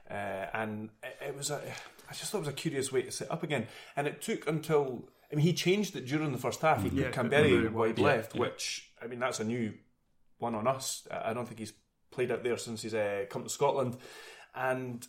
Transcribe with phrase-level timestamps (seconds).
[0.08, 1.60] Uh, and it, it, was a,
[2.12, 3.66] I just thought it was a curious way to set up again.
[3.96, 6.84] And it took until, I mean, he changed it during the first half.
[6.84, 8.42] He put yeah, Kamberi wide yeah, left, yeah.
[8.42, 9.74] which, I mean, that's a new
[10.40, 11.08] one on us.
[11.10, 11.74] I don't think he's
[12.10, 13.98] played out there since he's uh, come to Scotland.
[14.54, 15.08] And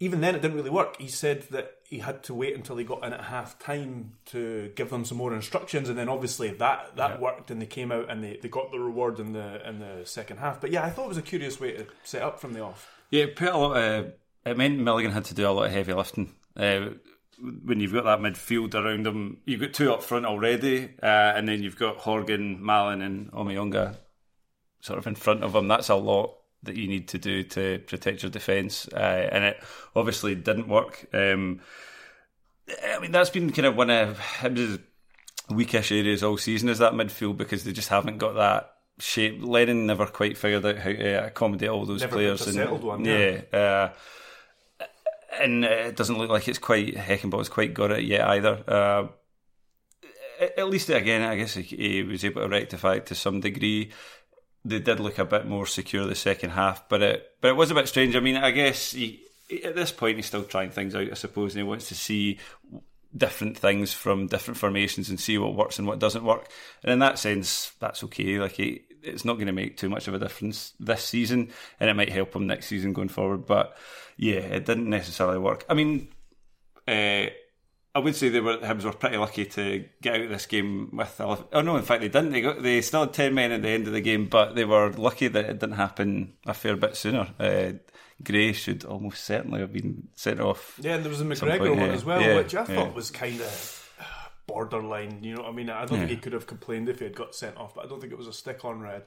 [0.00, 1.00] even then, it didn't really work.
[1.00, 4.72] He said that he had to wait until he got in at half time to
[4.74, 7.18] give them some more instructions, and then obviously that that yeah.
[7.20, 10.00] worked, and they came out and they, they got the reward in the in the
[10.04, 10.60] second half.
[10.60, 12.90] But yeah, I thought it was a curious way to set up from the off.
[13.10, 13.76] Yeah, it put a lot.
[13.76, 14.12] Of,
[14.44, 16.34] it meant Milligan had to do a lot of heavy lifting.
[16.56, 16.88] Uh,
[17.42, 21.48] when you've got that midfield around him, you've got two up front already, uh, and
[21.48, 23.96] then you've got Horgan, Mallan, and Omeonga
[24.80, 25.68] sort of in front of him.
[25.68, 29.62] That's a lot that you need to do to protect your defence, uh, and it
[29.96, 31.06] obviously didn't work.
[31.12, 31.60] Um,
[32.88, 34.78] I mean, that's been kind of one of his
[35.50, 39.40] weakish areas all season is that midfield because they just haven't got that shape.
[39.42, 42.46] Lennon never quite figured out how to accommodate all those never players.
[42.46, 43.40] and, one, yeah.
[43.52, 43.92] yeah uh,
[45.40, 48.62] and it doesn't look like it's quite Heckingbottom's quite got it yet either.
[48.66, 49.08] Uh,
[50.56, 53.92] at least again, I guess he was able to rectify it to some degree
[54.64, 57.70] they did look a bit more secure the second half, but it but it was
[57.70, 58.14] a bit strange.
[58.14, 59.24] I mean, I guess he,
[59.64, 62.38] at this point he's still trying things out, I suppose, and he wants to see
[63.16, 66.48] different things from different formations and see what works and what doesn't work.
[66.82, 68.38] And in that sense, that's okay.
[68.38, 71.50] Like it's not going to make too much of a difference this season,
[71.80, 73.46] and it might help him next season going forward.
[73.46, 73.76] But
[74.16, 75.64] yeah, it didn't necessarily work.
[75.68, 76.08] I mean.
[76.88, 77.26] Uh,
[77.94, 80.90] I would say they were Hibs were pretty lucky to get out of this game
[80.92, 81.20] with.
[81.20, 82.32] Oh no, in fact they didn't.
[82.32, 84.64] They got they still had ten men at the end of the game, but they
[84.64, 87.28] were lucky that it didn't happen a fair bit sooner.
[87.38, 87.72] Uh,
[88.24, 90.78] Gray should almost certainly have been sent off.
[90.80, 91.94] Yeah, and there was a McGregor one yeah.
[91.94, 92.64] as well, yeah, which I yeah.
[92.64, 93.90] thought was kind of
[94.46, 95.22] borderline.
[95.22, 97.14] You know, what I mean, I don't think he could have complained if he had
[97.14, 99.04] got sent off, but I don't think it was a stick on red.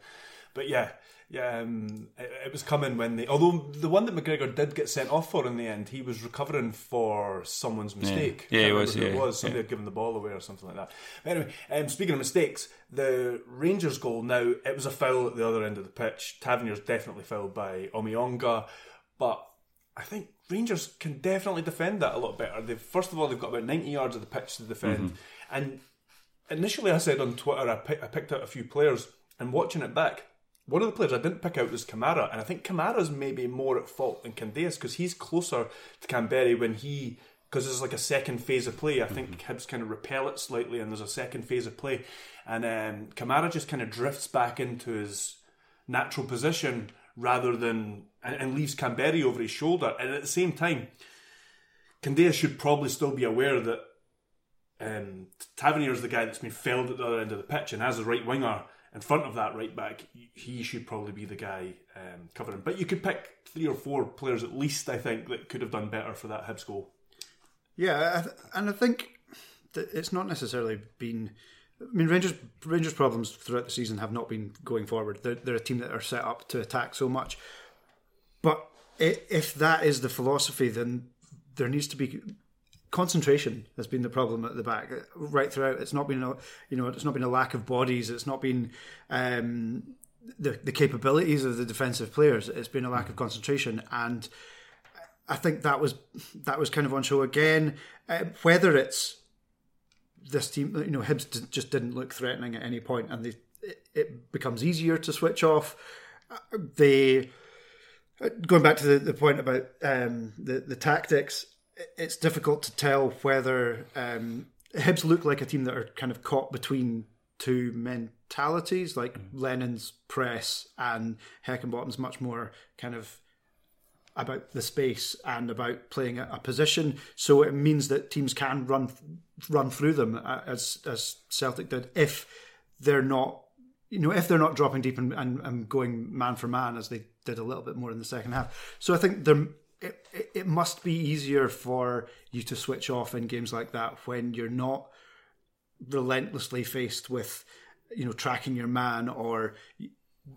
[0.54, 0.90] but yeah,
[1.30, 3.26] yeah, um, it, it, was coming when they.
[3.26, 6.22] Although the one that McGregor did get sent off for in the end, he was
[6.22, 8.48] recovering for someone's mistake.
[8.52, 8.96] Yeah, yeah he was.
[8.96, 9.64] Yeah, it was somebody yeah.
[9.64, 10.92] had given the ball away or something like that.
[11.24, 15.36] But anyway, um, speaking of mistakes, the Rangers goal now it was a foul at
[15.36, 16.38] the other end of the pitch.
[16.42, 18.68] Tavernier's definitely fouled by Omeonga,
[19.18, 19.46] but
[19.98, 22.62] I think Rangers can definitely defend that a lot better.
[22.62, 25.16] They've, first of all, they've got about ninety yards of the pitch to defend, mm-hmm.
[25.56, 25.80] and
[26.50, 29.08] initially I said on Twitter I, pick, I picked out a few players,
[29.40, 30.24] and watching it back
[30.68, 33.46] one of the players I didn't pick out was Kamara, and I think Kamara's maybe
[33.48, 35.68] more at fault than Candeias because he's closer
[36.02, 37.20] to Kamberi when he
[37.50, 39.02] because there's like a second phase of play.
[39.02, 39.52] I think mm-hmm.
[39.52, 42.04] Hibs kind of repel it slightly, and there's a second phase of play,
[42.48, 45.36] and um, Kamara just kind of drifts back into his
[45.88, 49.94] natural position rather than and, and leaves Kamberi over his shoulder.
[50.00, 50.88] And at the same time,
[52.02, 53.80] Candeias should probably still be aware that
[54.80, 57.72] um, Tavernier is the guy that's been felled at the other end of the pitch,
[57.72, 61.26] and as a right winger in front of that right back, he should probably be
[61.26, 62.62] the guy um, covering.
[62.64, 65.72] But you could pick three or four players at least, I think, that could have
[65.72, 66.94] done better for that Hibs goal.
[67.76, 69.20] Yeah, and I think
[69.74, 71.32] that it's not necessarily been.
[71.82, 72.34] I mean, Rangers
[72.66, 75.20] Rangers' problems throughout the season have not been going forward.
[75.24, 77.38] They're, they're a team that are set up to attack so much.
[78.42, 78.66] But
[78.98, 81.10] if that is the philosophy, then
[81.56, 82.22] there needs to be
[82.92, 85.82] concentration has been the problem at the back right throughout.
[85.82, 86.36] It's not been a,
[86.70, 88.10] you know it's not been a lack of bodies.
[88.10, 88.72] It's not been
[89.10, 89.84] um,
[90.40, 92.48] the the capabilities of the defensive players.
[92.48, 94.28] It's been a lack of concentration, and
[95.28, 95.96] I think that was
[96.46, 97.76] that was kind of on show again.
[98.08, 99.18] Uh, whether it's
[100.30, 103.88] this team, you know, Hibs just didn't look threatening at any point, and they, it,
[103.94, 105.76] it becomes easier to switch off.
[106.30, 107.30] Uh, they
[108.48, 111.46] going back to the, the point about um, the the tactics
[111.98, 116.24] it's difficult to tell whether um, Hibs look like a team that are kind of
[116.24, 117.06] caught between
[117.38, 119.28] two mentalities, like mm.
[119.34, 121.18] Lennon's press and
[121.48, 123.20] Heckingbottom's much more kind of
[124.16, 126.98] about the space and about playing a, a, position.
[127.18, 128.90] So it means that teams can run
[129.50, 132.26] run through them uh, as as Celtic did if
[132.80, 133.42] they're not
[133.90, 136.90] you know if they're not dropping deep and, and, and going man for man as
[136.90, 138.76] they did a little bit more in the second half.
[138.80, 139.48] So I think there
[139.82, 144.34] it, it, must be easier for you to switch off in games like that when
[144.34, 144.88] you're not
[145.90, 147.44] relentlessly faced with
[147.96, 149.56] you know tracking your man or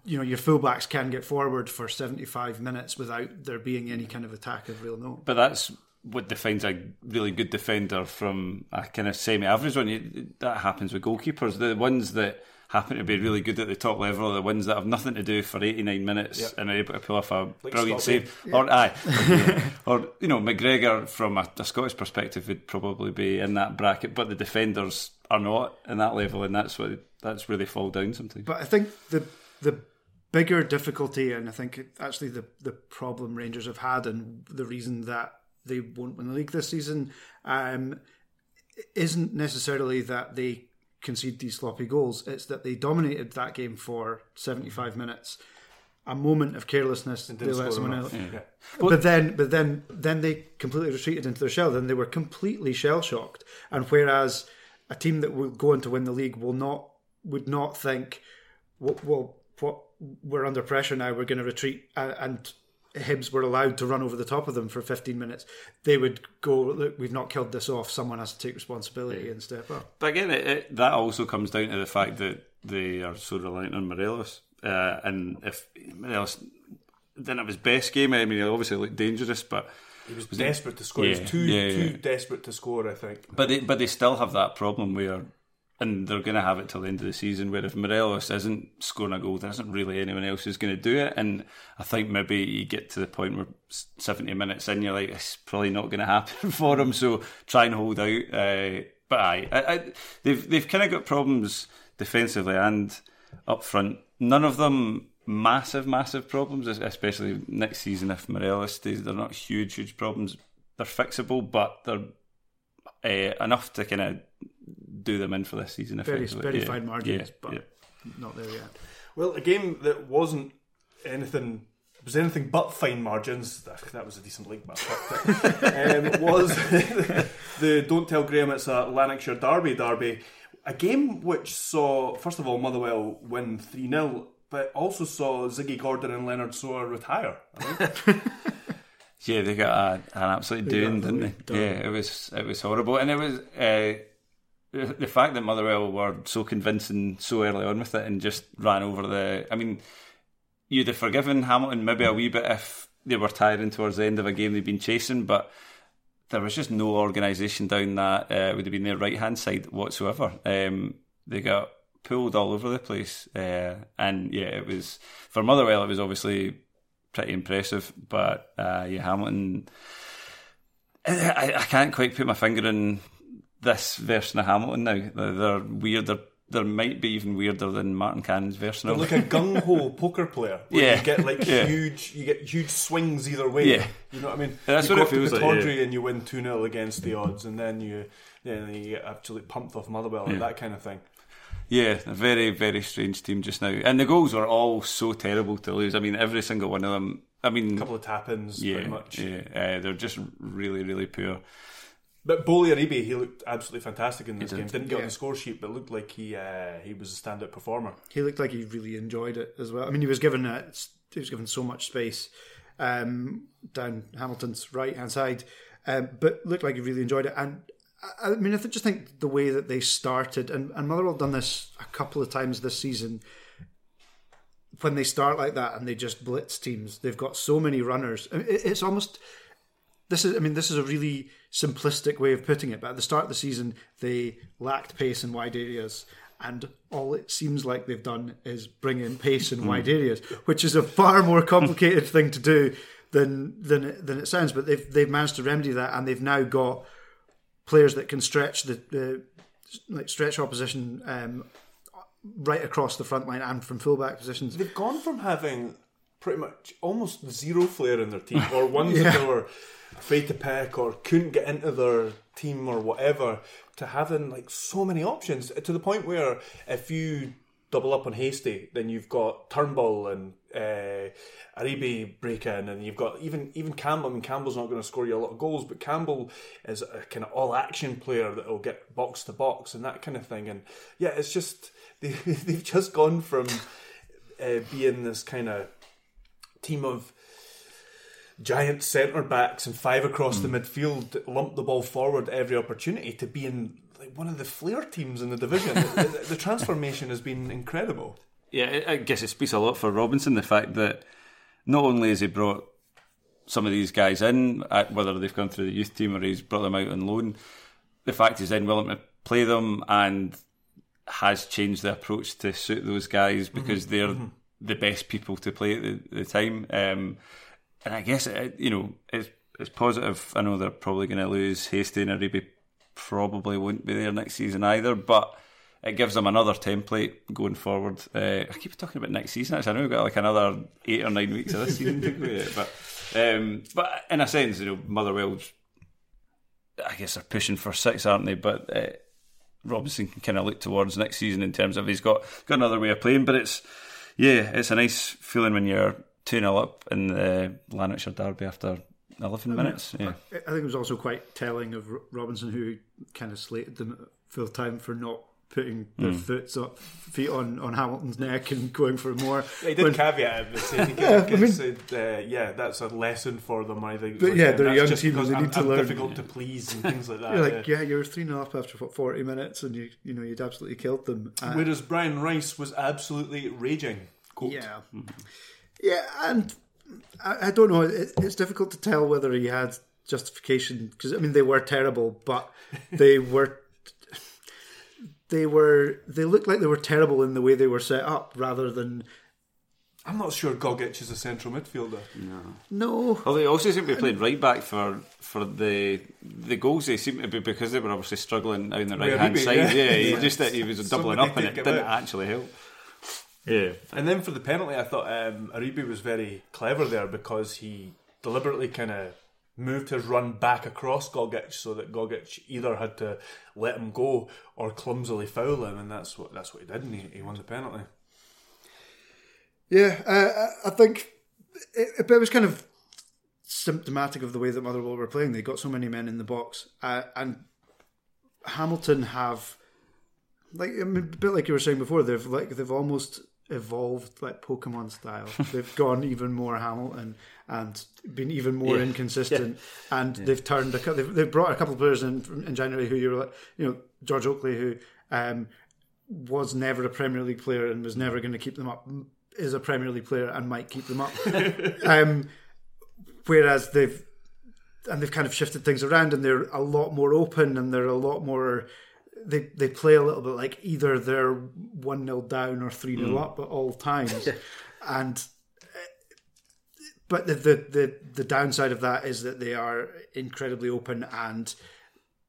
[0.04, 4.24] you know your fullbacks can get forward for 75 minutes without there being any kind
[4.24, 8.82] of attack of real note but that's what defines a really good defender from a
[8.82, 13.40] kind of semi-average one that happens with goalkeepers the ones that happen to be really
[13.40, 16.04] good at the top level are the ones that have nothing to do for 89
[16.04, 16.54] minutes yep.
[16.58, 18.42] and are able to pull off a like brilliant save.
[18.46, 18.56] Yeah.
[18.56, 18.92] Or, aye,
[19.86, 24.14] or, you know, McGregor from a, a, Scottish perspective would probably be in that bracket,
[24.14, 28.12] but the defenders are not in that level, and that's what that's really fall down
[28.12, 28.44] sometimes.
[28.44, 29.24] But I think the
[29.62, 29.80] the
[30.30, 35.06] bigger difficulty, and I think actually the the problem Rangers have had, and the reason
[35.06, 35.37] that
[35.68, 37.12] they won't win the league this season,
[37.44, 38.00] um,
[38.94, 40.66] isn't necessarily that they
[41.02, 42.26] concede these sloppy goals.
[42.26, 45.38] It's that they dominated that game for 75 minutes.
[46.06, 48.14] A moment of carelessness, they let someone else.
[48.14, 48.40] Yeah.
[48.80, 51.70] But then, but then, then they completely retreated into their shell.
[51.70, 53.44] Then they were completely shell shocked.
[53.70, 54.46] And whereas
[54.88, 56.88] a team that will go on to win the league will not
[57.24, 58.22] would not think,
[58.80, 59.82] well, well what
[60.22, 62.52] we're under pressure now, we're going to retreat and
[63.00, 65.46] Hibs were allowed to run over the top of them for 15 minutes,
[65.84, 67.90] they would go, look, we've not killed this off.
[67.90, 69.94] Someone has to take responsibility and step up.
[69.98, 73.38] But again, it, it, that also comes down to the fact that they are so
[73.38, 74.40] reliant on Morelos.
[74.62, 76.42] Uh, and if Morelos
[77.16, 79.68] didn't have his best game, I mean, he obviously looked dangerous, but.
[80.06, 80.78] He was, was desperate it?
[80.78, 81.04] to score.
[81.04, 81.88] Yeah, he was too, yeah, yeah.
[81.90, 83.26] too desperate to score, I think.
[83.30, 85.26] But they, but they still have that problem where
[85.80, 87.50] and they're going to have it till the end of the season.
[87.50, 90.80] Where if Morelos isn't scoring a goal, there isn't really anyone else who's going to
[90.80, 91.14] do it.
[91.16, 91.44] And
[91.78, 93.46] I think maybe you get to the point where
[93.98, 96.92] seventy minutes in, you're like, it's probably not going to happen for him.
[96.92, 98.22] So try and hold out.
[98.32, 99.92] Uh, but I, I,
[100.22, 101.66] they've they've kind of got problems
[101.96, 102.98] defensively and
[103.46, 103.98] up front.
[104.20, 109.02] None of them massive, massive problems, especially next season if Morelos stays.
[109.02, 110.36] They're not huge, huge problems.
[110.76, 112.04] They're fixable, but they're
[113.04, 114.20] uh, enough to kind of
[115.02, 116.02] do them in for this season.
[116.02, 116.64] Very, very yeah.
[116.64, 117.34] fine margins, yeah.
[117.40, 117.60] but yeah.
[118.18, 118.76] not there yet.
[119.16, 120.52] Well, a game that wasn't
[121.04, 121.66] anything
[122.08, 123.62] was anything but fine margins.
[123.92, 124.78] That was a decent link, but
[125.62, 126.54] um, was
[127.60, 130.20] the Don't Tell Graham It's a Lanarkshire Derby derby.
[130.64, 135.78] A game which saw, first of all, Motherwell win 3 0, but also saw Ziggy
[135.78, 137.36] Gordon and Lennard Sowah retire.
[139.24, 141.34] yeah, they got a, an absolute doing, didn't they?
[141.46, 141.56] Done.
[141.56, 143.98] Yeah, it was it was horrible, and it was uh,
[144.72, 148.82] the fact that Motherwell were so convincing so early on with it and just ran
[148.82, 149.46] over the.
[149.50, 149.80] I mean,
[150.68, 154.18] you'd have forgiven Hamilton maybe a wee bit if they were tiring towards the end
[154.18, 155.50] of a game they'd been chasing, but
[156.30, 159.70] there was just no organisation down that uh, would have been their right hand side
[159.70, 160.38] whatsoever.
[160.44, 160.96] Um,
[161.26, 161.70] they got
[162.02, 164.98] pulled all over the place, uh, and yeah, it was
[165.30, 165.84] for Motherwell.
[165.84, 166.58] It was obviously
[167.14, 169.68] pretty impressive, but uh, yeah, Hamilton.
[171.06, 173.00] I, I can't quite put my finger on
[173.72, 175.10] this version of Hamilton now.
[175.14, 176.06] They're, they're weird.
[176.06, 176.18] They're
[176.50, 180.24] there might be even weirder than Martin Canning's version of like a gung ho poker
[180.24, 180.60] player.
[180.70, 180.96] Where Yeah.
[180.98, 181.66] you get like Yeah.
[181.66, 183.66] huge, you get huge swings either way.
[183.68, 183.86] Yeah.
[184.12, 184.58] you know what I mean.
[184.64, 185.82] That's you what it feels like, yeah.
[185.82, 188.06] and you win two 0 against the odds, and then you
[188.44, 190.32] then you get absolutely pumped off Motherwell Yeah.
[190.32, 191.00] and that kind of thing.
[191.68, 193.68] Yeah, a very, very strange team just now.
[193.68, 195.94] And the goals were all so terrible to lose.
[195.94, 197.24] I mean, every single one of them.
[197.44, 199.18] I mean, A couple of tap ins, yeah, pretty much.
[199.18, 201.40] yeah, uh, they're just really, really poor.
[202.28, 204.58] But Gboly Ariyibi, he looked absolutely fantastic in this did.
[204.58, 204.66] game.
[204.66, 207.52] Didn't get on the score sheet, but looked like he uh, he was a standout
[207.52, 207.94] performer.
[208.10, 209.88] He looked like he really enjoyed it as well.
[209.88, 210.66] I mean, he was given a,
[211.10, 212.28] he was given so much space
[212.78, 215.44] um, down Hamilton's right hand side,
[215.86, 217.32] um, but looked like he really enjoyed it.
[217.34, 217.62] And
[218.22, 221.32] I, I mean, I just think the way that they started, and, and Motherwell done
[221.32, 223.20] this a couple of times this season.
[224.82, 228.28] When they start like that and they just blitz teams, they've got so many runners.
[228.30, 229.18] I mean, it- It's almost
[230.10, 232.96] this is I mean this is a really simplistic way of putting it, but at
[232.96, 236.06] the start of the season they lacked pace in wide areas
[236.40, 240.64] and all it seems like they've done is bring in pace in wide areas, which
[240.64, 242.74] is a far more complicated thing to do
[243.10, 244.52] than than it, than it sounds.
[244.52, 246.84] But they've they've managed to remedy that, and they've now got
[247.66, 249.22] players that can stretch the, the
[249.88, 251.44] like stretch opposition um,
[252.36, 254.56] right across the front line and from fullback positions.
[254.56, 255.74] They've gone from having
[256.20, 259.10] pretty much almost zero flair in their team, or ones Yeah.
[259.12, 259.46] that were
[259.96, 263.40] afraid to peck or couldn't get into their team or whatever,
[263.76, 267.34] to having like so many options to the point where if you
[267.70, 271.10] double up on Hastie, then you've got Turnbull and uh,
[271.58, 274.08] Ariyibi break in, and you've got even even Campbell.
[274.08, 276.30] I mean, Campbell's not going to score you a lot of goals, but Campbell
[276.66, 280.00] is a kind of all action player that will get box to box and that
[280.00, 280.48] kind of thing.
[280.48, 280.62] And
[280.98, 283.46] yeah, it's just they, they've just gone from
[284.42, 285.66] uh, being this kind of
[286.62, 287.12] team of
[288.40, 290.56] giant centre backs and five across the hmm.
[290.56, 294.82] midfield that lump the ball forward every opportunity to being like one of the flair
[294.82, 295.74] teams in the division.
[295.96, 298.18] the, the- transformation has been incredible.
[298.50, 301.04] Yeah, I guess it speaks a lot for Robinson the fact that
[301.66, 302.64] not only has he brought
[303.46, 306.42] some of these guys in, uh, whether they've gone through the youth team or he's
[306.42, 307.36] brought them out on loan,
[308.04, 310.36] the fact he's then willing to play them and
[311.06, 313.94] has changed the approach to suit those guys because mm-hmm.
[313.94, 314.26] they're mm-hmm.
[314.60, 316.66] The best people to play at the, the time.
[316.70, 317.16] Um,
[317.84, 320.32] and I guess it, you know it's it's positive.
[320.36, 322.46] I know they're probably going to lose Hastie and Ariyibi.
[322.94, 325.36] Probably won't be there next season either, but
[325.82, 328.00] it gives them another template going forward.
[328.14, 329.56] Uh, I keep talking about next season.
[329.56, 332.10] Actually, I know we've got like another eight or nine weeks of this season to
[332.10, 332.70] go but
[333.16, 335.52] um, but in a sense, you know, Motherwell's.
[336.84, 338.34] I guess they're pushing for six, aren't they?
[338.34, 338.92] But uh,
[339.64, 342.78] Robinson can kind of look towards next season in terms of he's got got another
[342.78, 343.24] way of playing.
[343.24, 343.62] But it's
[344.18, 348.78] yeah, it's a nice feeling when you're two 0 up in the Lanarkshire derby after
[349.20, 349.94] eleven minutes.
[349.98, 352.76] Yeah, I think it was also quite telling of Robinson, who
[353.14, 356.16] kind of slated them at full time for not putting their Hmm.
[356.18, 359.44] foot up, feet on, on Hamilton's neck and going for more.
[359.62, 362.88] He did When- caveat it, but said, Yeah, I mean- said uh, yeah, that's a
[362.88, 363.82] lesson for them.
[363.82, 364.18] I think.
[364.20, 365.78] But yeah, they're a young just team and because they I'm, need to I'm learn.
[365.78, 367.34] difficult to please and things like that.
[367.34, 367.76] You're like, yeah.
[367.78, 370.40] yeah, you're three and a half after what, forty minutes, and you you know you'd
[370.40, 371.32] absolutely killed them.
[371.40, 374.00] Uh, Whereas Brian Rice was absolutely raging.
[374.34, 374.52] Quote.
[374.52, 374.80] yeah,
[375.82, 376.54] yeah, and
[377.24, 377.82] I, I don't know.
[377.82, 382.20] It, it's difficult to tell whether he had justification because I mean they were terrible,
[382.24, 382.52] but
[382.92, 383.60] they were.
[385.30, 386.00] They were.
[386.08, 389.04] They looked like they were terrible in the way they were set up, rather than
[390.06, 391.98] I'm not sure Gogic is a central midfielder.
[392.16, 392.40] no.
[392.70, 393.22] No.
[393.26, 396.86] Although he also seemed to be playing right back for for the the goals.
[396.86, 399.56] They seemed to be because they were obviously struggling out on the right hand side.
[399.56, 399.72] yeah.
[399.72, 400.20] Yeah, he Yeah.
[400.20, 402.02] just he was doubling up and it didn't out.
[402.02, 402.50] actually help.
[403.46, 407.56] Yeah, And then for the penalty, I thought um, Ariyibi was very clever there because
[407.56, 409.14] he deliberately kind of
[409.58, 413.18] moved his run back across Gogic so that Gogic either had to
[413.56, 416.94] let him go or clumsily foul him, and that's what that's what he did, and
[416.94, 417.84] he, he won the penalty.
[419.68, 421.12] Yeah, uh, I- think
[421.74, 422.64] it, it was kind of
[423.42, 425.32] symptomatic of the way that Motherwell were playing.
[425.32, 427.44] They got so many men in the box, uh, and
[428.46, 429.56] Hamilton have
[430.54, 432.02] like I mean, a bit like you were saying before.
[432.02, 435.28] They've like they've almost evolved like Pokemon style.
[435.52, 437.16] they've gone even more Hamilton
[437.48, 437.84] and
[438.14, 438.82] been even more Yeah.
[438.84, 439.58] inconsistent.
[439.90, 442.96] And they've turned a, they've, they've brought a couple of players in in January who
[442.96, 444.76] you were like, you know, George Oakley who
[445.10, 445.48] um,
[446.08, 448.86] was never a Premier League player and was never going to keep them up.
[449.38, 451.12] is a Premier League player and might keep them up.
[451.86, 452.28] um,
[453.26, 454.04] whereas they've
[454.90, 457.86] and they've kind of shifted things around and they're a lot more open and they're
[457.86, 458.66] a lot more
[459.26, 463.08] they they play a little bit like either they're one 0 down or three 0
[463.10, 463.20] Mm.
[463.20, 464.28] up at all times,
[464.86, 465.22] and
[467.08, 471.54] but the, the the the downside of that is that they are incredibly open and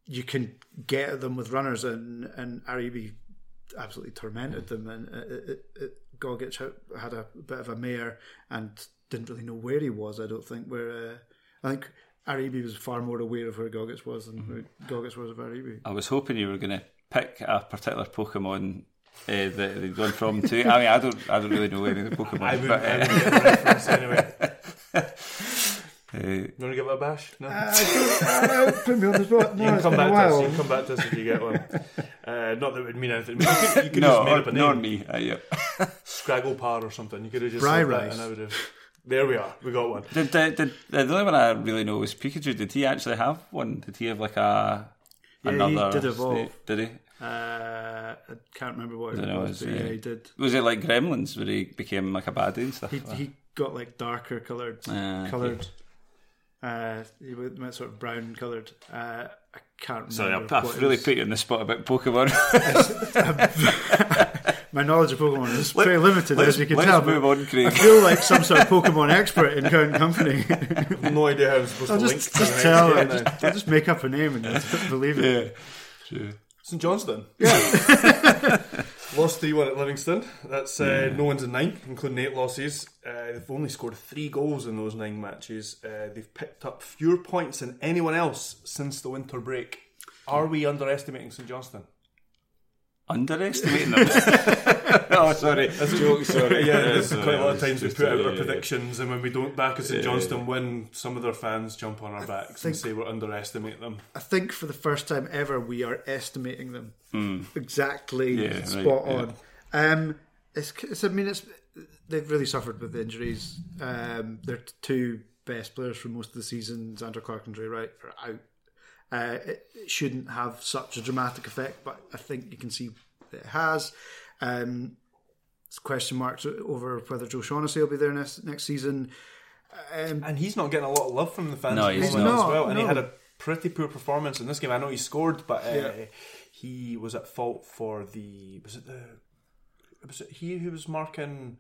[0.06, 0.56] you can
[0.88, 3.14] get at them with runners and and Ariyibi
[3.78, 7.76] absolutely tormented them and uh, it, it, it, Gogic had- had a bit of a
[7.76, 8.18] mare
[8.50, 8.72] and
[9.10, 11.16] didn't really know where he was I don't think where uh,
[11.64, 11.92] I think
[12.28, 15.82] Ariyibi was far more aware of where Gogic was than where Gogic was of Ariyibi
[15.86, 18.84] I was hoping you were going to pick a particular Pokemon
[19.28, 20.66] uh, that they'd gone from to.
[20.66, 22.42] I mean, I don't, I don't really know any of the Pokemon.
[22.42, 24.34] I would, but, I uh, would get the reference anyway.
[26.14, 27.32] uh, You want to give it a bash?
[27.40, 27.48] No.
[27.48, 30.36] Uh, put me on the spot no, you can it's come been a back to
[30.36, 30.42] us.
[30.42, 31.56] You can come back to us if you get one.
[32.26, 33.40] Uh, not that it would mean anything.
[33.42, 34.56] You could, you could no, just made up a or- name.
[34.64, 35.06] nor me.
[35.06, 35.36] Uh, yeah.
[36.06, 37.24] Scraggle Par or something.
[37.24, 38.54] You could have just Bry said that and I would have.
[39.06, 39.54] There we are.
[39.64, 40.04] We got one.
[40.14, 42.56] Did, did, did the only one I really know was Pikachu?
[42.56, 43.80] Did he actually have one?
[43.86, 44.88] Did he have like a
[45.44, 45.92] Yeah, he another?
[45.92, 46.36] did evolve.
[46.38, 46.66] state?
[46.66, 46.86] Did he?
[47.22, 47.26] Uh,
[48.30, 50.32] I can't remember what it don't know, was, it's, but yeah, uh, he did.
[50.38, 52.92] Was it like Gremlins where he became like a baddie and stuff?
[52.92, 55.30] He, he got like darker coloured, Ah, okay.
[55.32, 55.68] coloured.
[56.62, 58.72] Uh, he went went sort of brown coloured.
[58.92, 60.34] Uh, I can't Sorry.
[60.34, 61.04] I've, I've really was.
[61.04, 62.30] put you on the spot about Pokemon.
[64.72, 67.04] My knowledge of Pokemon is Let- very limited, as you can let's tell.
[67.04, 67.68] move on, Craig.
[67.68, 70.46] I feel like some sort of Pokemon expert in Count Company.
[71.10, 72.46] no idea how I'm supposed I'll to just, link.
[72.46, 72.94] just to tell.
[72.94, 75.56] next I'll just, I'll just make up a name and you'll believe it.
[76.08, 76.34] True.
[76.62, 77.26] St Johnstone.
[77.40, 78.62] Yeah.
[79.18, 80.24] Lost 3 1 at Livingston.
[80.46, 81.18] That's uh, Yeah.
[81.18, 82.88] no one's in ninth, including eight losses.
[83.06, 85.84] Uh, they've only scored three goals in those nine matches.
[85.84, 89.80] Uh, they've picked up fewer points than anyone else since the winter break.
[90.28, 91.86] Are we underestimating St Johnstone?
[93.10, 94.08] Underestimating them.
[95.12, 95.68] oh, sorry.
[95.68, 96.26] That's a joke.
[96.26, 96.66] Sorry.
[96.66, 99.00] yeah, there's sorry, quite a lot of it's times we just, put out our predictions,
[99.00, 100.04] and when we don't back a St Yeah.
[100.04, 103.98] Johnstone win, some of their fans jump on our backs and say we're underestimating them.
[104.16, 107.42] I think for the first time ever, we are estimating them Hmm.
[107.56, 109.14] exactly Yeah, right, spot yeah.
[109.14, 109.34] on.
[109.74, 110.16] Um,
[110.54, 111.44] it's, it's, I mean, it's
[112.08, 113.60] they've really suffered with the injuries.
[113.82, 117.90] Um, their two best players for most of the season, Zander Clark and Drey Wright,
[118.04, 118.40] are out.
[119.12, 122.90] Uh, it, it shouldn't have such a dramatic effect, but I think you can see
[123.32, 123.92] that it has.
[124.42, 124.98] Um,
[125.68, 129.12] it's question marks over whether Joe Shaughnessy will be there next next season.
[129.94, 132.46] Um, And he's not getting a lot of love from the fans No, he's not,
[132.46, 132.70] as well.
[132.70, 134.72] And he had a pretty poor performance in this game.
[134.72, 136.06] I know he scored, but uh, Yeah.
[136.52, 139.02] he was at fault for the was it the
[140.08, 141.58] was it he who was marking?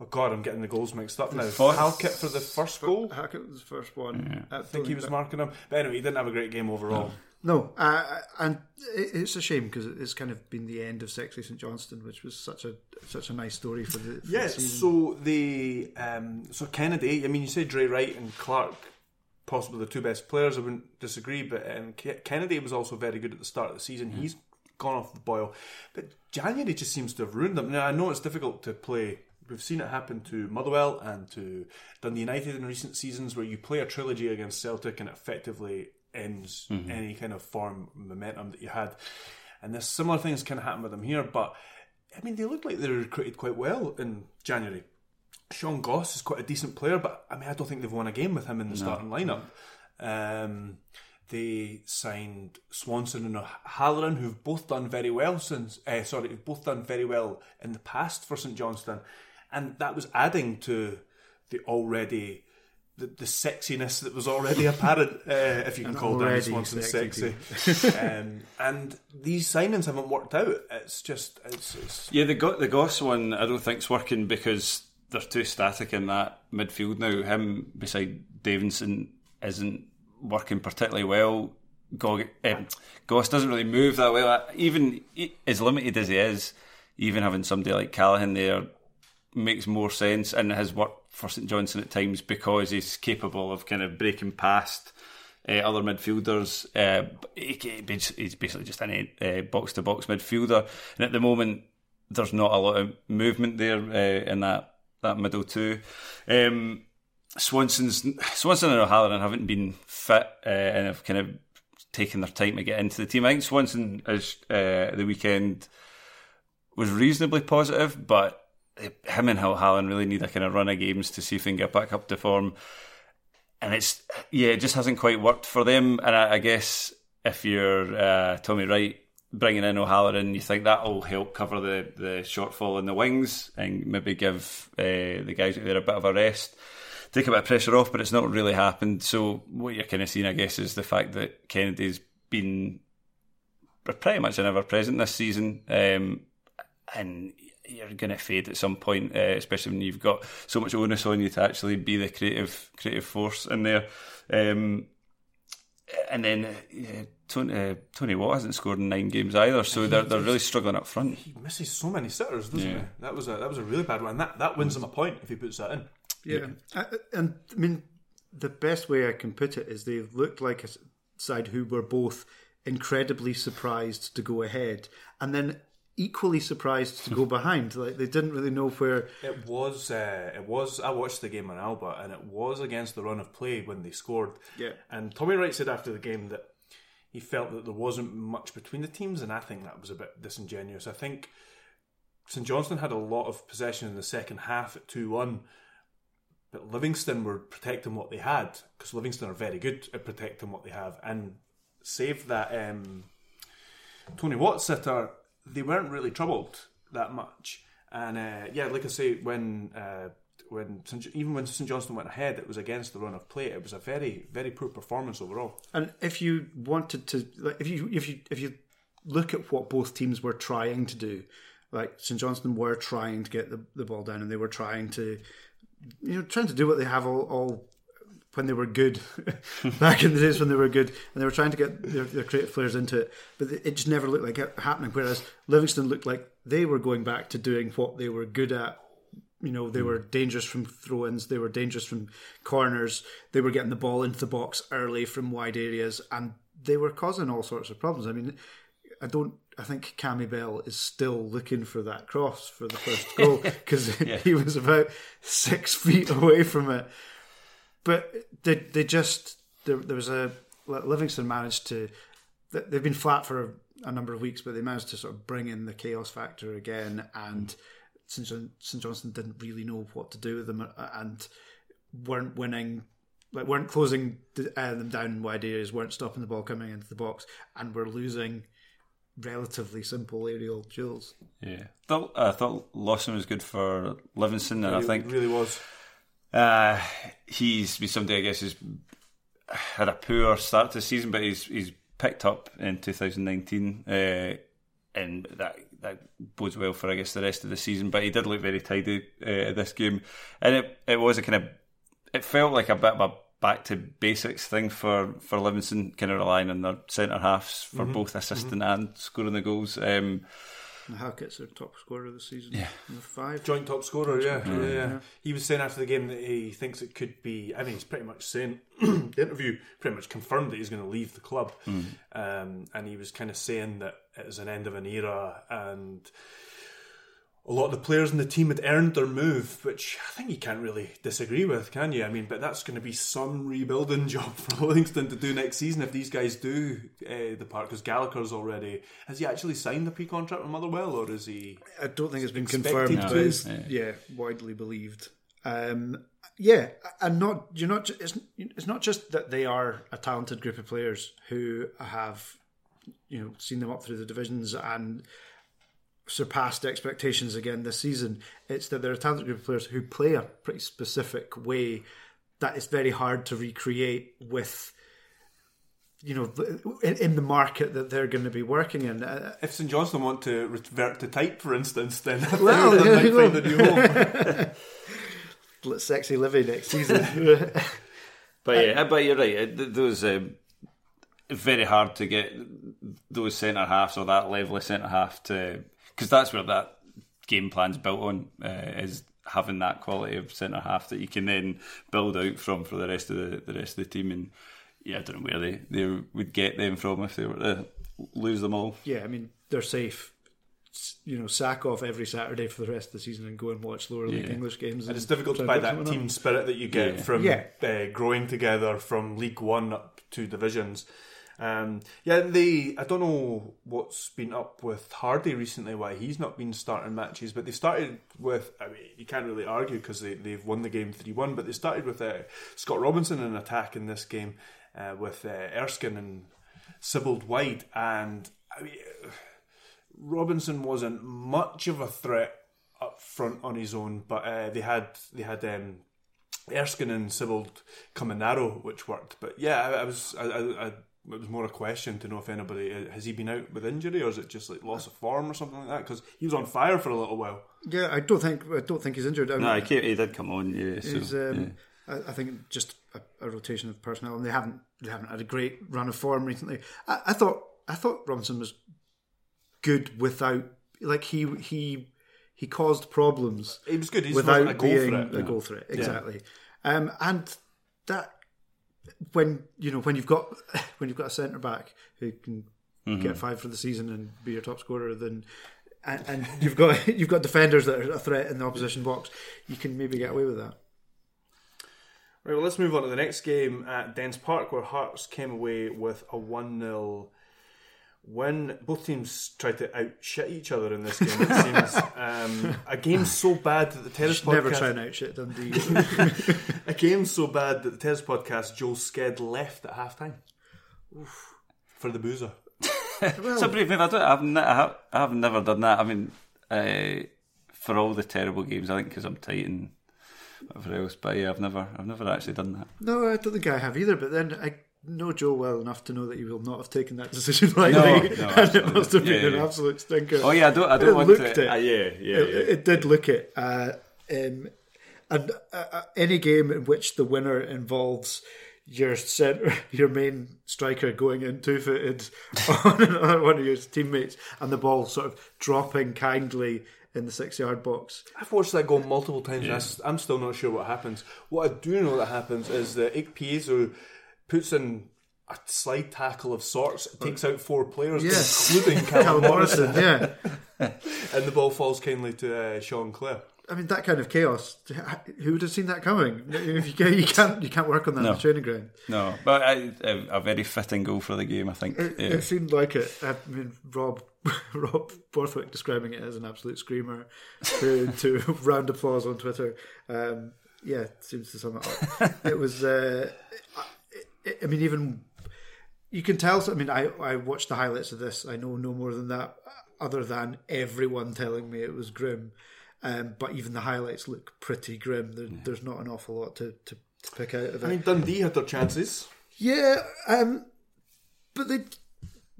[0.00, 1.42] Oh God, I'm getting the goals mixed up now.
[1.44, 3.08] fourth- Halkett for the first goal.
[3.10, 4.46] Halkett was the first one.
[4.50, 5.50] I think he was marking him.
[5.68, 7.10] But anyway, he didn't have a great game overall.
[7.42, 8.58] No, uh, and
[8.94, 12.22] it's a shame because it's kind of been the end of Sexy St Johnstone, which
[12.22, 12.74] was such a
[13.08, 17.24] such a nice story for the, for Yeah, the so the um, so Kennedy.
[17.24, 18.74] I mean, you say Drey Wright and Clark,
[19.46, 20.58] possibly the two best players.
[20.58, 23.80] I wouldn't disagree, but um, Kennedy was also very good at the start of the
[23.80, 24.12] season.
[24.12, 24.36] He's
[24.76, 25.54] gone off the boil,
[25.94, 27.70] but January just seems to have ruined them.
[27.72, 29.20] Now I know it's difficult to play.
[29.50, 31.66] We've seen it happen to Motherwell and to
[32.00, 35.88] Dundee United in recent seasons, where you play a trilogy against Celtic and it effectively
[36.14, 38.94] ends any kind of form momentum that you had.
[39.62, 41.54] And there's similar things of happen with them here, but
[42.16, 44.84] I mean, they look like they were recruited quite well in January.
[45.52, 48.06] Sean Goss is quite a decent player, but I mean, I don't think they've won
[48.06, 49.42] a game with him in the starting lineup.
[49.98, 50.78] Um,
[51.28, 55.78] they signed Swanson and Halloran, who've both done very well since.
[55.86, 59.00] Uh, sorry, who've both done very well in the past for St Johnstone,
[59.52, 60.98] and that was adding to
[61.50, 62.44] the already.
[62.98, 65.32] The, the sexiness that was already apparent, uh,
[65.66, 67.96] if you can call Danny already Swanson sexy sexy.
[67.98, 70.54] um, and these signings haven't worked out.
[70.70, 74.82] It's just, it's, it's Yeah, the Go- the Goss one I don't think's working because
[75.08, 77.22] they're too static in that midfield now.
[77.22, 79.08] Him beside Davidson
[79.42, 79.86] isn't
[80.20, 81.52] working particularly well.
[81.96, 82.66] Gog- um,
[83.06, 84.46] Goss doesn't really move that well.
[84.54, 86.52] Even e- as limited as he is,
[86.98, 88.64] even having somebody like Callachan there
[89.34, 93.66] makes more sense and has worked for St Johnstone at times because he's capable of
[93.66, 94.92] kind of breaking past
[95.48, 96.66] uh, other midfielders.
[96.74, 97.84] Uh, he, he-
[98.16, 100.66] he's basically just a box to box midfielder,
[100.96, 101.62] and at the moment
[102.10, 105.80] there's not a lot of movement there uh, in that that middle two.
[106.28, 106.82] Um,
[107.38, 111.28] Swanson's Swanson and O'Halloran haven't been fit uh, and have kind of
[111.92, 113.24] taken their time to get into the team.
[113.24, 115.68] I think Swanson is uh, the weekend
[116.76, 118.39] was reasonably positive, but
[119.04, 121.50] him and O'Halloran really need a kind of run of games to see if they
[121.50, 122.54] can get back up to form.
[123.62, 126.00] And it's yeah, it just hasn't quite worked for them.
[126.02, 126.92] And I, I guess
[127.24, 128.96] if you're uh, Tommy Wright,
[129.32, 133.86] bringing in O'Halloran, you think that'll help cover the, the shortfall in the wings and
[133.86, 136.56] maybe give uh, the guys out there a bit of a rest,
[137.12, 139.02] take a bit of pressure off, but it's not really happened.
[139.02, 142.80] So what you're kind of seeing, I guess, is the fact that Kennedy's been
[143.84, 146.20] pretty much an ever present this season, um,
[146.94, 147.32] and
[147.70, 151.06] you're going to fade at some point, uh, especially when you've got so much onus
[151.06, 153.86] on you to actually be the creative creative force in there.
[154.32, 154.86] Um,
[156.10, 160.02] and then uh, Tony, uh, Tony Watt hasn't scored in nine games either, so they're
[160.02, 161.16] they're really struggling up front.
[161.18, 162.78] He misses so many sitters, doesn't Yeah.
[162.78, 162.84] he?
[163.00, 164.16] That was a that was a really bad one.
[164.18, 165.84] That that wins him a point if he puts that in.
[166.24, 167.82] Yeah, I- and I mean,
[168.32, 170.68] the best way I can put it is they looked like a
[171.16, 172.24] side who were both
[172.66, 174.88] incredibly surprised to go ahead,
[175.20, 175.60] and then
[176.00, 177.76] equally surprised to go behind.
[177.76, 179.08] Like they didn't really know where.
[179.22, 182.94] It was uh, it was I watched the game on Alba and it was against
[182.94, 184.30] the run of play when they scored.
[184.56, 184.72] Yeah.
[184.90, 186.44] And Tommy Wright said after the game that
[187.10, 189.94] he felt that there wasn't much between the teams and I think that was a
[189.94, 190.86] bit disingenuous.
[190.86, 191.28] I think
[192.26, 195.40] St Johnstone had a lot of possession in the second half at 2-1
[196.52, 200.64] but Livingston were protecting what they had because Livingston are very good at protecting what
[200.64, 201.36] they have and
[201.82, 203.04] save that um,
[204.16, 205.10] Tony Watt sitter,
[205.52, 207.64] they weren't really troubled that much.
[207.92, 210.10] And uh, yeah, like I say, when uh,
[210.48, 210.82] when
[211.14, 213.46] even when St Johnstone went ahead, it was against the run of play.
[213.46, 215.60] It was a very very poor performance overall.
[215.72, 218.54] And if you wanted to, like, if you if you if you
[219.04, 221.24] look at what both teams were trying to do,
[221.72, 224.90] like St Johnstone were trying to get the, the ball down, and they were trying
[224.90, 225.18] to,
[226.02, 227.69] you know, trying to do what they have all, all
[228.34, 229.00] when they were good
[229.80, 232.04] back in the days when they were good, and they were trying to get their,
[232.04, 234.90] their creative players into it, but it just never looked like it happening.
[234.90, 238.78] Whereas Livingston looked like they were going back to doing what they were good at.
[239.42, 239.86] You know, they hmm.
[239.86, 242.08] were dangerous from throw-ins, they were dangerous from
[242.44, 246.76] corners, they were getting the ball into the box early from wide areas, and they
[246.76, 248.06] were causing all sorts of problems.
[248.06, 248.36] I mean,
[249.00, 249.34] I don't.
[249.58, 253.94] I think Cammy Bell is still looking for that cross for the first goal because
[253.96, 254.88] he was about
[255.20, 256.86] six feet away from it.
[257.84, 258.12] But
[258.42, 260.32] they they just there, there was a
[260.66, 261.88] Livingston managed to
[262.52, 265.14] they- they've been flat for a, a number of weeks, but they managed to sort
[265.14, 267.54] of bring in the chaos factor again, and
[268.06, 268.26] St.
[268.26, 268.82] John, St.
[268.82, 271.26] Johnstone didn't really know what to do with them, uh, and
[272.06, 272.82] weren't winning.
[273.32, 276.70] Like weren't closing the- uh, them down in wide areas, weren't stopping the ball coming
[276.70, 277.24] into the box,
[277.56, 278.42] and were losing
[279.20, 281.14] relatively simple aerial duels.
[281.40, 285.60] Yeah, thought, I thought Lawson was good for Livingston, and I think really was.
[286.32, 286.80] Uh,
[287.26, 288.56] he's been somebody I guess who's
[289.48, 294.34] had a poor start to the season, but he's he's picked up in 2019, uh,
[294.94, 295.98] and that that
[296.36, 297.90] bodes well for I guess the rest of the season.
[297.90, 300.02] But he did look very tidy uh, this game,
[300.40, 301.48] and it it was a kind of
[302.14, 306.12] it felt like a bit of a back to basics thing for for Livingston, kind
[306.12, 307.92] of relying on their centre halves for Mhm.
[307.92, 309.78] both assisting and scoring the goals.
[309.78, 310.26] Um,
[310.96, 312.52] Halkett's their top scorer of the season.
[312.52, 312.68] Yeah.
[312.88, 314.98] With five Joint top scorer, yeah, scorer, yeah, yeah.
[315.22, 317.54] He was saying after the game that he thinks it could be.
[317.56, 320.88] I mean, he's pretty much saying the interview pretty much confirmed that he's going to
[320.88, 321.84] leave the club, Mm.
[322.12, 325.42] um, and he was kind of saying that it was an end of an era,
[325.50, 326.00] and
[327.46, 330.30] a lot of the players in the team had earned their move, which I think
[330.30, 332.04] you can't really disagree with, can you?
[332.04, 335.56] I mean, but that's going to be some rebuilding job for Livingston to do next
[335.56, 337.68] season if these guys do uh, the part.
[337.68, 341.58] Because Gallagher's already has he actually signed the pre-contract with Motherwell, or is he?
[341.82, 343.08] I don't think it's been expected confirmed, to?
[343.08, 343.92] but it's yeah.
[344.16, 345.08] widely believed.
[345.44, 346.04] Um,
[346.36, 346.68] yeah,
[347.00, 347.90] and not you're not.
[347.90, 352.34] It's it's not just that they are a talented group of players who have
[353.08, 355.02] you know seen them up through the divisions and
[356.06, 358.20] surpassed expectations again this season.
[358.48, 361.82] It's that there are a talented group of players who play a pretty specific way
[362.40, 364.72] that is very hard to recreate with.
[366.02, 366.32] You know,
[366.82, 370.02] in, in the market that they're going to be working in, Uh, If St Johnstone
[370.02, 373.36] want to revert to type, for instance, then Well, think they yeah, might you find
[373.36, 373.58] a new
[374.44, 374.50] home.
[375.64, 377.50] Let sexy Livy next season.
[378.42, 379.28] But yeah, but you're right.
[379.34, 380.36] it- th- Those um,
[381.30, 382.32] very hard to get
[383.10, 385.62] those centre halves or that level of centre half to
[386.00, 386.78] because that's where that
[387.26, 391.26] game plan's built on uh, is having that quality of centre half that you can
[391.26, 391.60] then
[391.92, 394.10] build out from for the rest of the, the rest of the team.
[394.10, 394.30] And
[394.84, 397.66] yeah, I don't know where they, they would get them from if they were to
[398.14, 398.76] lose them all.
[398.84, 400.12] yeah, I mean they're safe.
[401.04, 403.62] You know, sack off every Saturday for the rest of the season and go and
[403.62, 404.32] watch lower league Yeah.
[404.34, 404.86] English games.
[404.86, 406.10] And it's difficult to try buy that team up.
[406.10, 407.02] spirit that you get Yeah.
[407.02, 407.44] from Yeah.
[407.62, 410.86] uh, growing together from League One up to divisions.
[411.40, 412.74] Um, yeah, they.
[412.76, 415.74] I don't know what's been up with Hardie recently.
[415.74, 418.52] Why he's not been starting matches, but they started with.
[418.60, 421.34] I mean, you can't really argue because they they've won the game three one.
[421.34, 422.24] But they started with uh,
[422.56, 424.34] Scott Robinson in attack in this game
[424.76, 426.24] uh, with uh, Erskine and
[426.78, 428.74] Sibbald wide, and I mean,
[429.96, 432.34] Robinson wasn't much of a threat
[432.82, 435.76] up front on his own, but uh, they had they had um,
[436.52, 437.62] Erskine and Sibbald
[437.94, 439.16] coming narrow, which worked.
[439.20, 440.72] But yeah, I, I was I, I
[441.06, 444.02] it was more a question to know if anybody has he been out with injury
[444.02, 445.78] or is it just like loss of form or something like that?
[445.78, 447.42] Because he was on fire for a little while.
[447.66, 449.30] Yeah, I don't think I don't think he's injured.
[449.30, 450.54] I no, he, came, he did come on.
[450.54, 451.54] Yeah, so, um,
[451.88, 451.94] yeah.
[451.94, 455.20] I, I, think just a, a, rotation of personnel, and they haven't they haven't had
[455.20, 456.60] a great run of form recently.
[456.86, 458.54] I, I thought I thought Robinson was
[459.62, 460.44] good without
[460.80, 461.88] like he he
[462.34, 463.60] he caused problems.
[463.66, 464.04] He was good.
[464.04, 465.14] He's without a goal being threat.
[465.14, 465.64] a goal threat.
[465.68, 466.20] Exactly.
[466.64, 466.76] Yeah.
[466.76, 467.36] Um, and
[467.86, 468.12] that
[469.12, 470.26] when you know when you've got
[470.78, 472.44] when you've got a centre back who can
[472.86, 473.00] mm-hmm.
[473.00, 475.24] get five for the season and be your top scorer, then
[475.84, 479.10] and, and you've got you've got defenders that are a threat in the opposition box,
[479.48, 480.54] you can maybe get away with that.
[482.22, 485.30] Right, well, let's move on to the next game at Dens Park, where Hearts came
[485.30, 487.08] away with a 1 0
[488.04, 488.58] win.
[488.64, 491.84] Both teams tried to outshit each other in this game, it seems.
[492.00, 494.32] Um, a game so bad that the Terrace podcast.
[494.32, 495.52] Never try and outshit Dundee.
[496.66, 500.14] a game so bad that the Terrace podcast, Joel Sked left at half time.
[501.78, 502.32] For the boozer.
[503.02, 503.80] well, it's a brave move.
[503.80, 505.78] I, don't, I've, ne- I, have, I have never done that.
[505.78, 506.10] I mean,
[506.50, 507.04] uh,
[507.52, 509.70] for all the terrible games, I think because I'm tight and
[510.46, 510.96] whatever else.
[510.96, 512.66] But yeah, I've never, I've never actually done that.
[512.80, 513.96] No, I don't think I have either.
[513.96, 514.54] But then I
[514.86, 518.10] know Joe well enough to know that he will not have taken that decision lightly,
[518.16, 519.44] no, no, and it must have been yeah, an yeah.
[519.44, 520.20] absolute stinker.
[520.22, 521.42] Oh yeah, I don't, I don't it want looked to.
[521.44, 521.48] It.
[521.48, 522.52] Uh, yeah, yeah, it, yeah.
[522.52, 523.32] It did look it.
[523.36, 523.72] Uh,
[524.10, 524.48] um,
[525.10, 528.22] and uh, uh, any game in which the winner involves
[528.66, 532.08] your center, your main striker going in two footed
[532.64, 536.62] on another one of your teammates, and the ball sort of dropping kindly
[536.94, 538.04] in the six yard box.
[538.20, 539.46] I've watched that goal multiple times.
[539.46, 539.60] Yeah.
[539.84, 541.04] I'm still not sure what happens.
[541.28, 543.74] What I do know that happens is that Ikpeazu
[544.30, 544.88] puts in
[545.28, 548.54] a slide tackle of sorts, takes out four players, yes.
[548.54, 549.74] including Callum Morrison.
[549.74, 550.10] Yeah,
[550.58, 553.22] and the ball falls kindly to uh, Sean Clare.
[553.50, 554.58] I mean, that kind of chaos.
[555.18, 556.22] Who would have seen that coming?
[556.28, 558.10] If you, can't, you can't, you can't work on that no.
[558.10, 558.70] on the training ground.
[558.88, 561.76] No, but I, a, very fitting goal for the game, I think.
[561.76, 562.06] It, yeah.
[562.10, 562.96] it seemed like it.
[563.02, 564.04] I mean, Rob,
[564.54, 567.08] Rob Borthwick describing it as an absolute screamer
[567.42, 569.56] to, to round applause on Twitter.
[569.88, 570.30] Um,
[570.62, 571.66] yeah, seems to sum it
[572.00, 572.14] up.
[572.24, 572.62] it was.
[572.62, 573.10] Uh,
[574.42, 575.02] I mean, even
[575.90, 576.42] you can tell.
[576.50, 578.26] I mean, I I watched the highlights of this.
[578.26, 579.36] I know no more than that,
[579.80, 582.32] other than everyone telling me it was grim.
[582.82, 585.12] Um, but even the highlights look pretty grim.
[585.12, 585.38] There, yeah.
[585.44, 587.66] There's not an awful lot to, to, to, pick out of it.
[587.66, 589.06] I mean, Dundee had their chances.
[589.36, 590.46] Yeah, um,
[591.34, 591.64] but they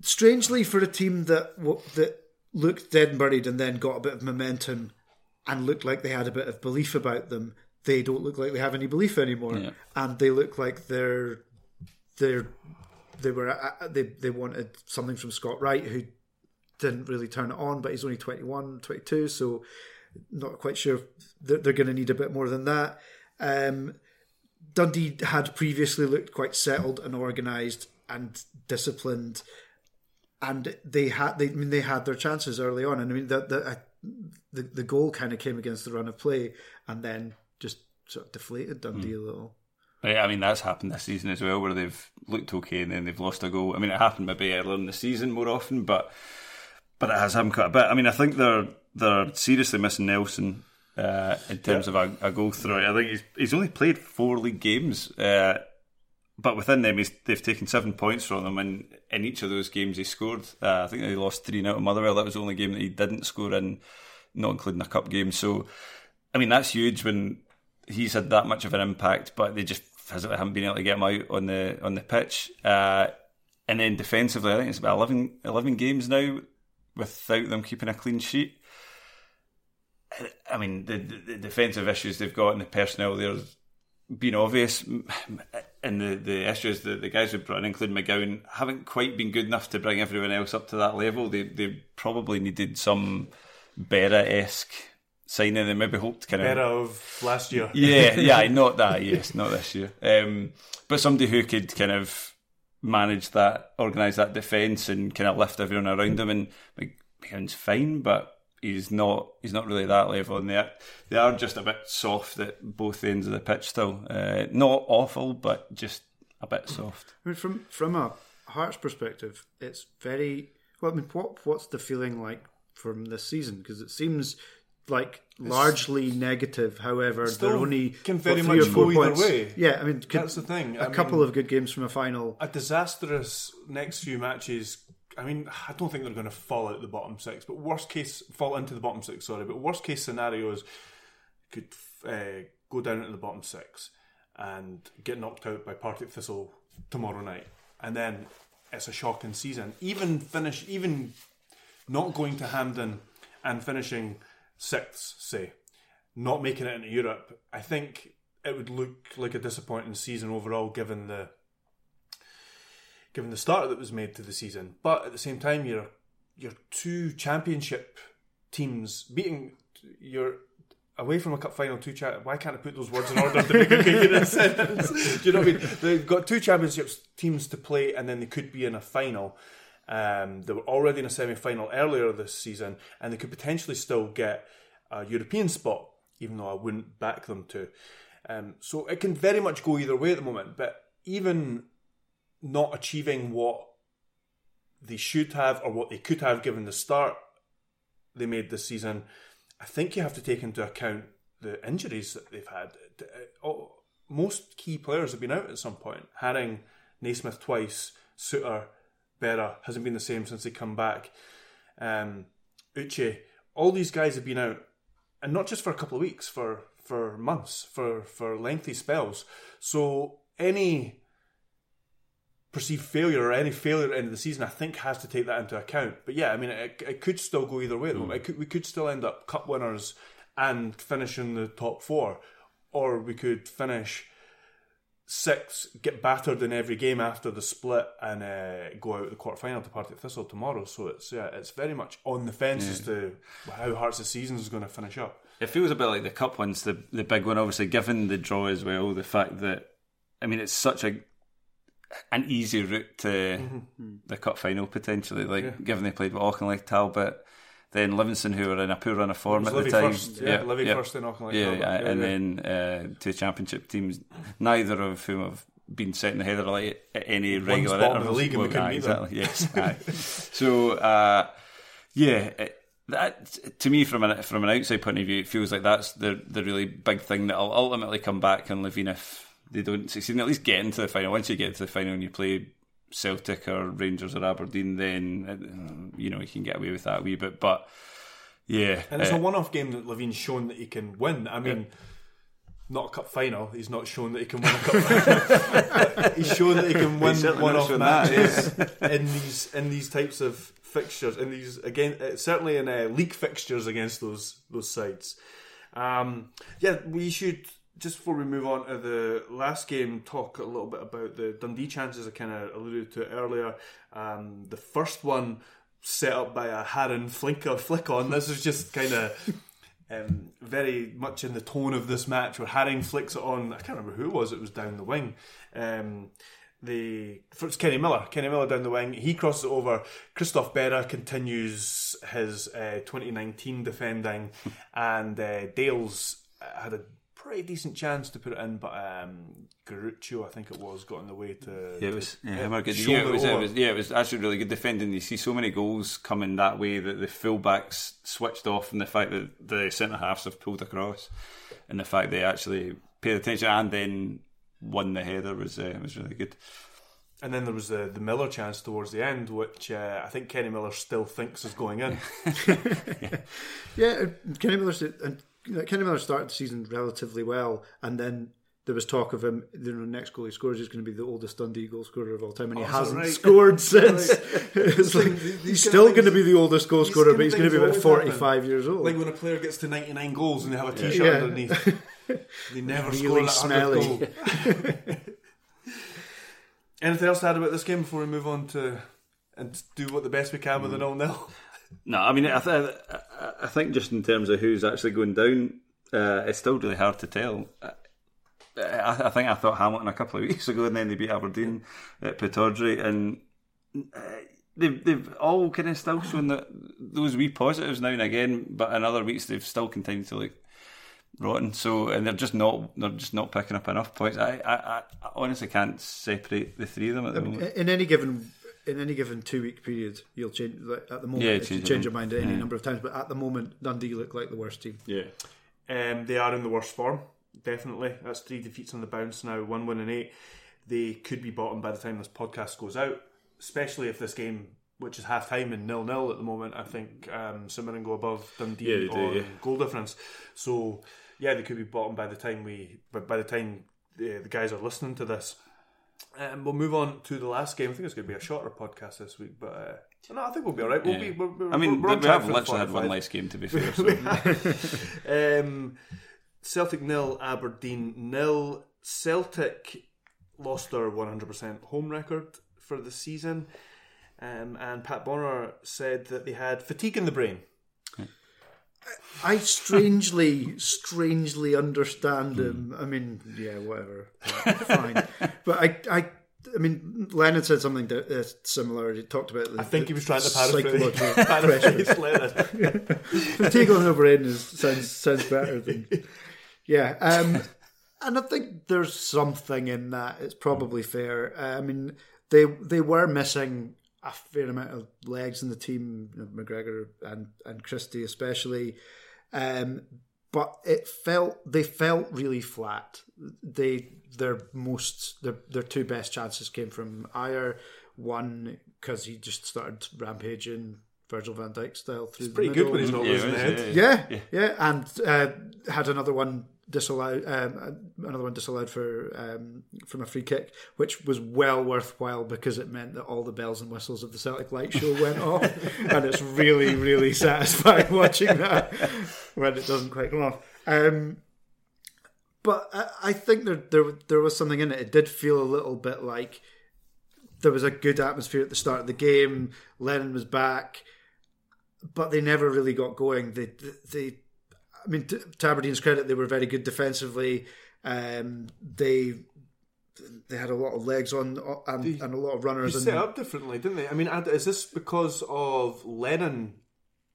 [0.02, 1.56] strangely for a team that
[1.94, 2.16] that
[2.52, 4.92] looked dead and buried and then got a bit of momentum
[5.46, 7.54] and looked like they had a bit of belief about them.
[7.84, 9.70] They don't look like they have any belief anymore, yeah.
[9.96, 11.40] and they look like they're
[12.20, 12.46] they're
[13.20, 16.04] they were uh, they they wanted something from Scott Wright who
[16.78, 19.62] didn't really turn it on, but he's only 21, 22, so
[20.32, 21.00] not quite sure
[21.40, 22.98] they're, they're going to need a bit more than that.
[23.38, 23.96] Um,
[24.72, 29.42] Dundee had previously looked quite settled and organised and disciplined,
[30.40, 33.26] and they had they I mean they had their chances early on, and I mean
[33.28, 33.74] the the uh,
[34.52, 36.54] the, the goal kind of came against the run of play,
[36.88, 39.18] and then just sort of deflated Dundee mm.
[39.18, 39.54] a little.
[40.02, 43.20] I mean, that's happened this season as well, where they've looked okay and then they've
[43.20, 43.76] lost a goal.
[43.76, 46.10] I mean, it happened maybe earlier in the season more often, but
[46.98, 47.84] but it has happened quite a bit.
[47.84, 50.64] I mean, I think they're they're seriously missing Nelson
[50.96, 52.84] uh, in terms of a, a, goal threat.
[52.84, 55.58] I think he's he's only played four league games, uh,
[56.38, 59.96] but within them, they've taken seven points from him, and in each of those games,
[59.96, 60.46] he scored.
[60.62, 62.14] Uh, I think they lost three out of Motherwell.
[62.14, 63.80] That was the only game that he didn't score in,
[64.34, 65.32] not including a cup game.
[65.32, 65.66] So,
[66.34, 67.38] I mean, that's huge when
[67.86, 70.82] he's had that much of an impact, but they just physically haven't been able to
[70.82, 72.50] get him out on the on the pitch.
[72.64, 73.08] Uh,
[73.68, 76.40] and then defensively, I think it's about 11, 11 games now
[76.96, 78.58] without them keeping a clean sheet.
[80.50, 83.56] I mean, the, the defensive issues they've got and the personnel there's
[84.18, 84.82] been obvious,
[85.84, 89.30] and the, the issues that the guys we've brought in, including McGowan, haven't quite been
[89.30, 91.28] good enough to bring everyone else up to that level.
[91.28, 93.28] They they probably needed some
[93.80, 94.74] Berra esque
[95.30, 95.66] signing.
[95.66, 97.70] They maybe hoped kind of Berra of last year.
[97.74, 99.04] Yeah, yeah, not that.
[99.04, 99.92] Yes, not this year.
[100.02, 100.52] Um,
[100.88, 102.34] but somebody who could kind of
[102.82, 106.30] manage that, organise that defence, and kind of lift everyone around him.
[106.30, 110.70] And McGowan's fine, but he's not he's not really that level, and they are,
[111.08, 114.00] they are just a bit soft at both ends of the pitch still.
[114.10, 116.02] Uh, not awful, but just
[116.40, 117.14] a bit soft.
[117.24, 118.14] I mean, from from a
[118.48, 120.50] Hearts perspective, it's very
[120.80, 120.90] well.
[120.90, 123.58] I mean, what what's the feeling like from this season?
[123.58, 124.34] Because it seems
[124.90, 126.78] like largely it's negative.
[126.78, 129.20] However, they're only can very much go either points.
[129.20, 129.52] way.
[129.56, 130.76] Yeah, I mean, that's the thing.
[130.76, 132.36] A I couple of good games from a final.
[132.40, 134.78] A disastrous next few matches
[135.20, 137.88] I mean, I don't think they're going to fall out the bottom six, but worst
[137.88, 139.26] case, fall into the bottom six.
[139.26, 140.64] Sorry, but worst case scenario is
[141.50, 141.68] could
[142.06, 143.90] uh, go down into the bottom six
[144.36, 146.52] and get knocked out by Partick Thistle
[146.90, 147.46] tomorrow night,
[147.80, 148.26] and then
[148.72, 149.74] it's a shocking season.
[149.80, 151.12] Even finish, even
[151.88, 153.00] not going to Hampden
[153.44, 154.16] and finishing
[154.60, 155.54] sixth, say,
[156.14, 157.40] not making it into Europe.
[157.52, 158.10] I think
[158.44, 161.30] it would look like a disappointing season overall, given the
[163.12, 164.76] given the start that was made to the season.
[164.82, 165.88] But at the same time, you're
[166.36, 167.98] you're two championship
[168.52, 169.56] teams beating
[169.98, 170.36] you're
[170.98, 173.42] away from a cup final, two cha- Why can't I put those words in order
[173.42, 174.90] to make a coherent sentence?
[174.90, 175.68] Do you know what I mean?
[175.80, 179.38] They've got two championships teams to play, and then they could be in a final.
[179.90, 183.74] Um, they were already in a semi final earlier this season, and they could potentially
[183.74, 184.46] still get
[184.90, 185.88] a European spot,
[186.20, 187.68] even though I wouldn't back them to.
[188.28, 190.56] Um, so it can very much go either way at the moment.
[190.56, 191.64] But even
[192.40, 193.66] not achieving what
[194.80, 197.14] they should have or what they could have given the start
[198.14, 199.04] they made this season,
[199.60, 201.04] I think you have to take into account
[201.40, 202.72] the injuries that they've had.
[204.08, 206.06] Most key players have been out at some point.
[206.22, 206.60] Haring,
[207.00, 208.64] Naismith twice, Souttar,
[209.20, 211.10] Berra hasn't been the same since they come back.
[211.78, 212.26] Um,
[212.76, 213.18] Uche,
[213.54, 214.62] all these guys have been out,
[215.22, 219.24] and not just for a couple of weeks, for for months, for for lengthy spells.
[219.58, 221.02] So any
[222.52, 225.08] perceived failure or any failure at the end of the season, I think has to
[225.08, 225.96] take that into account.
[226.04, 227.92] But yeah, I mean, it, it could still go either way.
[227.92, 228.24] Mm.
[228.24, 229.94] Could, we could still end up cup winners
[230.36, 232.20] and finish in the top four,
[232.72, 234.06] or we could finish
[235.12, 239.36] six, get battered in every game after the split, and uh, go out the quarter
[239.36, 240.64] final to Partick Thistle tomorrow.
[240.64, 242.70] So it's yeah, it's very much on the fence yeah.
[242.70, 243.16] as to
[243.50, 245.24] how Hearts' of season is going to finish up.
[245.40, 247.38] It feels a bit like the cup ones, the the big one.
[247.38, 249.70] Obviously, given the draw as well, the fact that
[250.22, 251.00] I mean, it's such a
[252.12, 253.94] an easy route to mm-hmm.
[254.06, 255.24] the cup final potentially.
[255.24, 255.50] Like yeah.
[255.64, 257.18] given they played with Auchinleck, Talbot,
[257.72, 260.20] then Livingston, who were in a poor run of form at Livy the time, first,
[260.20, 260.74] yeah, yeah, Livy yeah.
[260.74, 264.00] first in Auchinleck, yeah, yeah, and then uh, two championship teams,
[264.38, 268.04] neither of whom have been set in the header like at any regular intervals.
[268.04, 269.18] the league, well, and we couldn't exactly.
[269.18, 271.28] Yes, so uh,
[271.94, 272.30] yeah.
[272.38, 272.56] It,
[272.88, 275.92] that to me, from an from an outside point of view, it feels like that's
[275.92, 280.18] the the really big thing that'll ultimately come back and Levein if they don't succeed
[280.18, 281.12] at least get into the final.
[281.12, 282.48] Once you get to the final and you play
[282.90, 287.00] Celtic or Rangers or Aberdeen, then uh, you know he can get away with that
[287.00, 287.40] a wee bit.
[287.40, 287.68] But
[288.46, 291.28] yeah, and it's uh, a one-off game that Levein's shown that he can win.
[291.28, 291.66] I mean.
[291.68, 291.76] Yeah.
[292.72, 293.48] Not a cup final.
[293.48, 296.10] He's not shown that he can win a cup final.
[296.16, 301.16] He's shown that he can win one-off matches in these in these types of fixtures.
[301.16, 305.16] In these again, uh, certainly in uh, league fixtures against those those sides.
[305.74, 306.30] Um,
[306.60, 307.46] yeah, we should
[307.80, 311.36] just before we move on to the last game, talk a little bit about the
[311.40, 313.54] Dundee chances I kind of alluded to it earlier.
[313.92, 315.40] Um, the first one
[315.80, 318.10] set up by a Haring flinker flick on.
[318.10, 319.34] This is just kind of
[319.90, 323.52] um, very much in the tone of this match where Haring flicks it on.
[323.54, 324.32] I can't remember who it was.
[324.32, 325.14] It was down the wing.
[325.56, 326.10] Um,
[326.62, 328.06] the it's Kenny Miller.
[328.10, 328.92] Kenny Miller down the wing.
[328.92, 329.82] He crosses over.
[330.14, 334.30] Christophe Berra continues his uh, 2019 defending,
[334.74, 336.80] and uh, Dales had a
[337.22, 341.00] pretty decent chance to put it in, but um, Garuccio, I think it was, got
[341.00, 341.76] in the way to.
[341.78, 342.16] Yeah, it was.
[342.24, 344.92] Yeah, yeah, it, was, it, was, it was, yeah, it was actually really good defending.
[344.92, 348.86] You see so many goals coming that way that the fullbacks switched off, and the
[348.86, 351.10] fact that the centre halves have pulled across,
[351.68, 354.20] and the fact they actually paid attention and then
[354.60, 356.36] won the header was uh, was really good.
[357.22, 360.30] And then there was the, the Miller chance towards the end, which uh, I think
[360.30, 361.98] Kenny Miller still thinks is going in.
[362.46, 363.16] yeah.
[363.76, 364.06] yeah,
[364.38, 364.72] Kenny Miller
[365.04, 368.30] and Kenny Miller started the season relatively well, and then
[368.66, 369.44] there was talk of him.
[369.52, 371.82] You know, the next goal he scores is going to be the oldest Dundee goal
[371.82, 373.08] scorer of all time, and he oh, hasn't right?
[373.08, 374.10] scored since.
[374.54, 377.58] it's like, he's still going to be the oldest goal scorer, but he's going to
[377.58, 378.50] be about forty-five happen.
[378.50, 378.84] years old.
[378.84, 381.24] Like when a player gets to ninety-nine goals and they have a T-shirt yeah.
[381.24, 381.78] underneath,
[382.54, 384.02] they never really score that goal.
[386.82, 388.80] Anything else to add about this game before we move on to
[389.36, 390.86] and do what the best we can with an mm.
[390.86, 391.30] all nil?
[391.84, 392.74] No, I mean, I, th-
[393.42, 395.60] I think just in terms of who's actually going down,
[395.92, 397.46] uh, it's still really hard to tell.
[397.62, 401.10] I, I, think I thought Hamilton a couple of weeks ago, and then they beat
[401.10, 401.64] Aberdeen
[402.02, 403.20] at Pittodrie, and
[403.94, 404.00] uh,
[404.56, 406.46] they've they've all kind of still shown that
[406.78, 410.32] those wee positives now and again, but in other weeks they've still continued to look
[411.18, 411.52] rotten.
[411.52, 414.18] So, and they're just not they're just not picking up enough points.
[414.18, 414.82] I I, I
[415.14, 417.54] honestly can't separate the three of them at the moment.
[417.54, 418.32] In any given
[418.70, 420.56] in any given two week period, you'll change.
[420.60, 422.38] Like, at the moment, yeah, change, change your mind any yeah.
[422.38, 422.80] number of times.
[422.80, 424.78] But at the moment, Dundee look like the worst team.
[424.86, 425.04] Yeah,
[425.68, 427.00] um, they are in the worst form.
[427.42, 429.42] Definitely, that's three defeats on the bounce now.
[429.42, 430.12] One win and eight.
[430.66, 433.00] They could be bottom by the time this podcast goes out.
[433.38, 434.48] Especially if this game
[434.80, 436.54] which is half time and nil nil at the moment.
[436.56, 439.22] I think um, St Mirren go above Dundee Yeah, they do, on yeah.
[439.40, 439.94] goal difference.
[440.34, 440.82] So
[441.18, 443.64] yeah, they could be bottom by the time we, but by the time
[443.96, 445.36] the, the guys are listening to this.
[446.18, 447.70] Um, we'll move on to the last game.
[447.70, 449.80] I think it's going to be a shorter podcast this week, but
[450.10, 450.84] uh, no, I think we'll be all right.
[450.84, 451.00] We'll Yeah.
[451.00, 451.10] be.
[451.12, 453.72] We're, we're, I mean, we have literally had one last game to be fair.
[453.74, 455.40] So.
[455.40, 455.76] um,
[456.42, 458.64] Celtic nil, Aberdeen nil.
[458.82, 459.84] Celtic
[460.38, 462.26] lost their 100% home record
[462.58, 463.46] for the season,
[464.22, 467.40] um, and Pat Bonner said that they had fatigue in the brain.
[469.22, 472.74] I strangely, strangely understand him.
[472.78, 475.06] I mean, yeah, whatever, fine.
[475.44, 476.08] But I, I,
[476.54, 478.94] I mean, Lennon said something that, uh, similar.
[478.94, 479.52] He talked about.
[479.52, 481.14] The, I think he was trying to paraphrase.
[481.26, 482.30] paraphrase Lennon.
[483.36, 485.86] Fatigue on the brain is, sounds sounds better than
[486.66, 486.96] yeah.
[487.00, 487.42] Um,
[488.02, 490.16] and I think there's something in that.
[490.20, 491.34] It's probably fair.
[491.36, 491.96] Uh, I mean,
[492.30, 496.86] they they were missing a fair amount of legs in the team, you know, McGregor
[497.02, 498.76] and and Christie especially.
[499.32, 499.82] Um,
[500.32, 503.02] but it felt they felt really flat.
[503.42, 507.56] They their most their their two best chances came from Ajer.
[507.96, 510.78] One because he just started rampaging
[511.10, 513.58] Virgil van Dijk style through the Pretty good when he's not Yeah, losing the it
[513.58, 513.74] is, head.
[513.76, 514.06] yeah.
[514.08, 520.02] Yeah, yeah, and uh, had another one disallowed, um, another one disallowed for um, from
[520.02, 523.70] a free kick, which was well worthwhile because it meant that all the bells and
[523.70, 525.42] whistles of the Celtic Light Show went off,
[525.90, 528.72] and it's really, really satisfying watching that
[529.34, 530.38] when it doesn't quite come off.
[530.66, 531.18] Um,
[532.42, 534.80] but I, I think there, there there was something in it.
[534.80, 536.40] It did feel a little bit like
[537.42, 539.50] there was a good atmosphere at the start of the game.
[539.78, 540.82] Lennon was back
[541.94, 543.32] but they never really got going.
[543.32, 543.52] They,
[543.90, 544.16] they,
[544.86, 547.46] I mean, to, to Aberdeen's credit, they were very good defensively.
[547.84, 549.14] Um, they
[550.28, 552.82] they had a lot of legs on and, and a lot of They runners.
[552.82, 553.88] set up differently, didn't they?
[553.88, 556.54] I mean, is this because of Lennon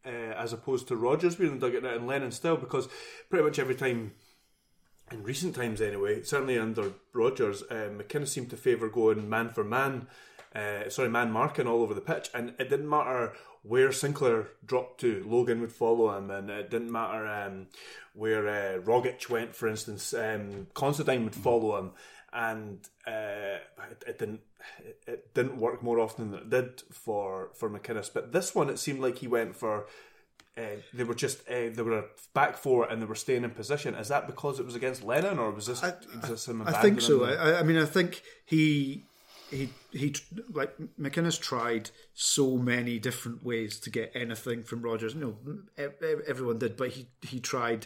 [0.06, 2.58] uh, as opposed to Rodgers being in the dugout and Lennon still?
[2.58, 2.88] Because
[3.30, 4.14] pretty much every time,
[5.12, 9.64] in recent times anyway, certainly under Rodgers, uh, McKinnon seemed to favour going man for
[9.64, 10.08] man,
[10.54, 13.34] uh, sorry, man marking all over the pitch, and it didn't matter
[13.68, 17.68] where Sinclair dropped to, Logan would follow him, and it didn't matter um,
[18.14, 21.92] where uh, Rogic went, for instance, um, Considine would follow him,
[22.32, 23.58] and uh,
[23.92, 24.42] it, it didn't
[25.08, 28.12] it, didn't work more often than it did for for McInnes.
[28.14, 29.88] But this one, it seemed like he went for.
[30.58, 33.94] Uh, they were just uh, they were back four and they were staying in position.
[33.94, 35.82] Is that because it was against Lennon or was this?
[35.82, 37.26] was this him I think so.
[37.26, 39.06] I, I mean, I think he
[39.52, 40.16] he he
[40.52, 45.14] like McInnes tried so many different ways to get anything from Rodgers.
[45.14, 47.86] You know, ev- ev- everyone did, but he he tried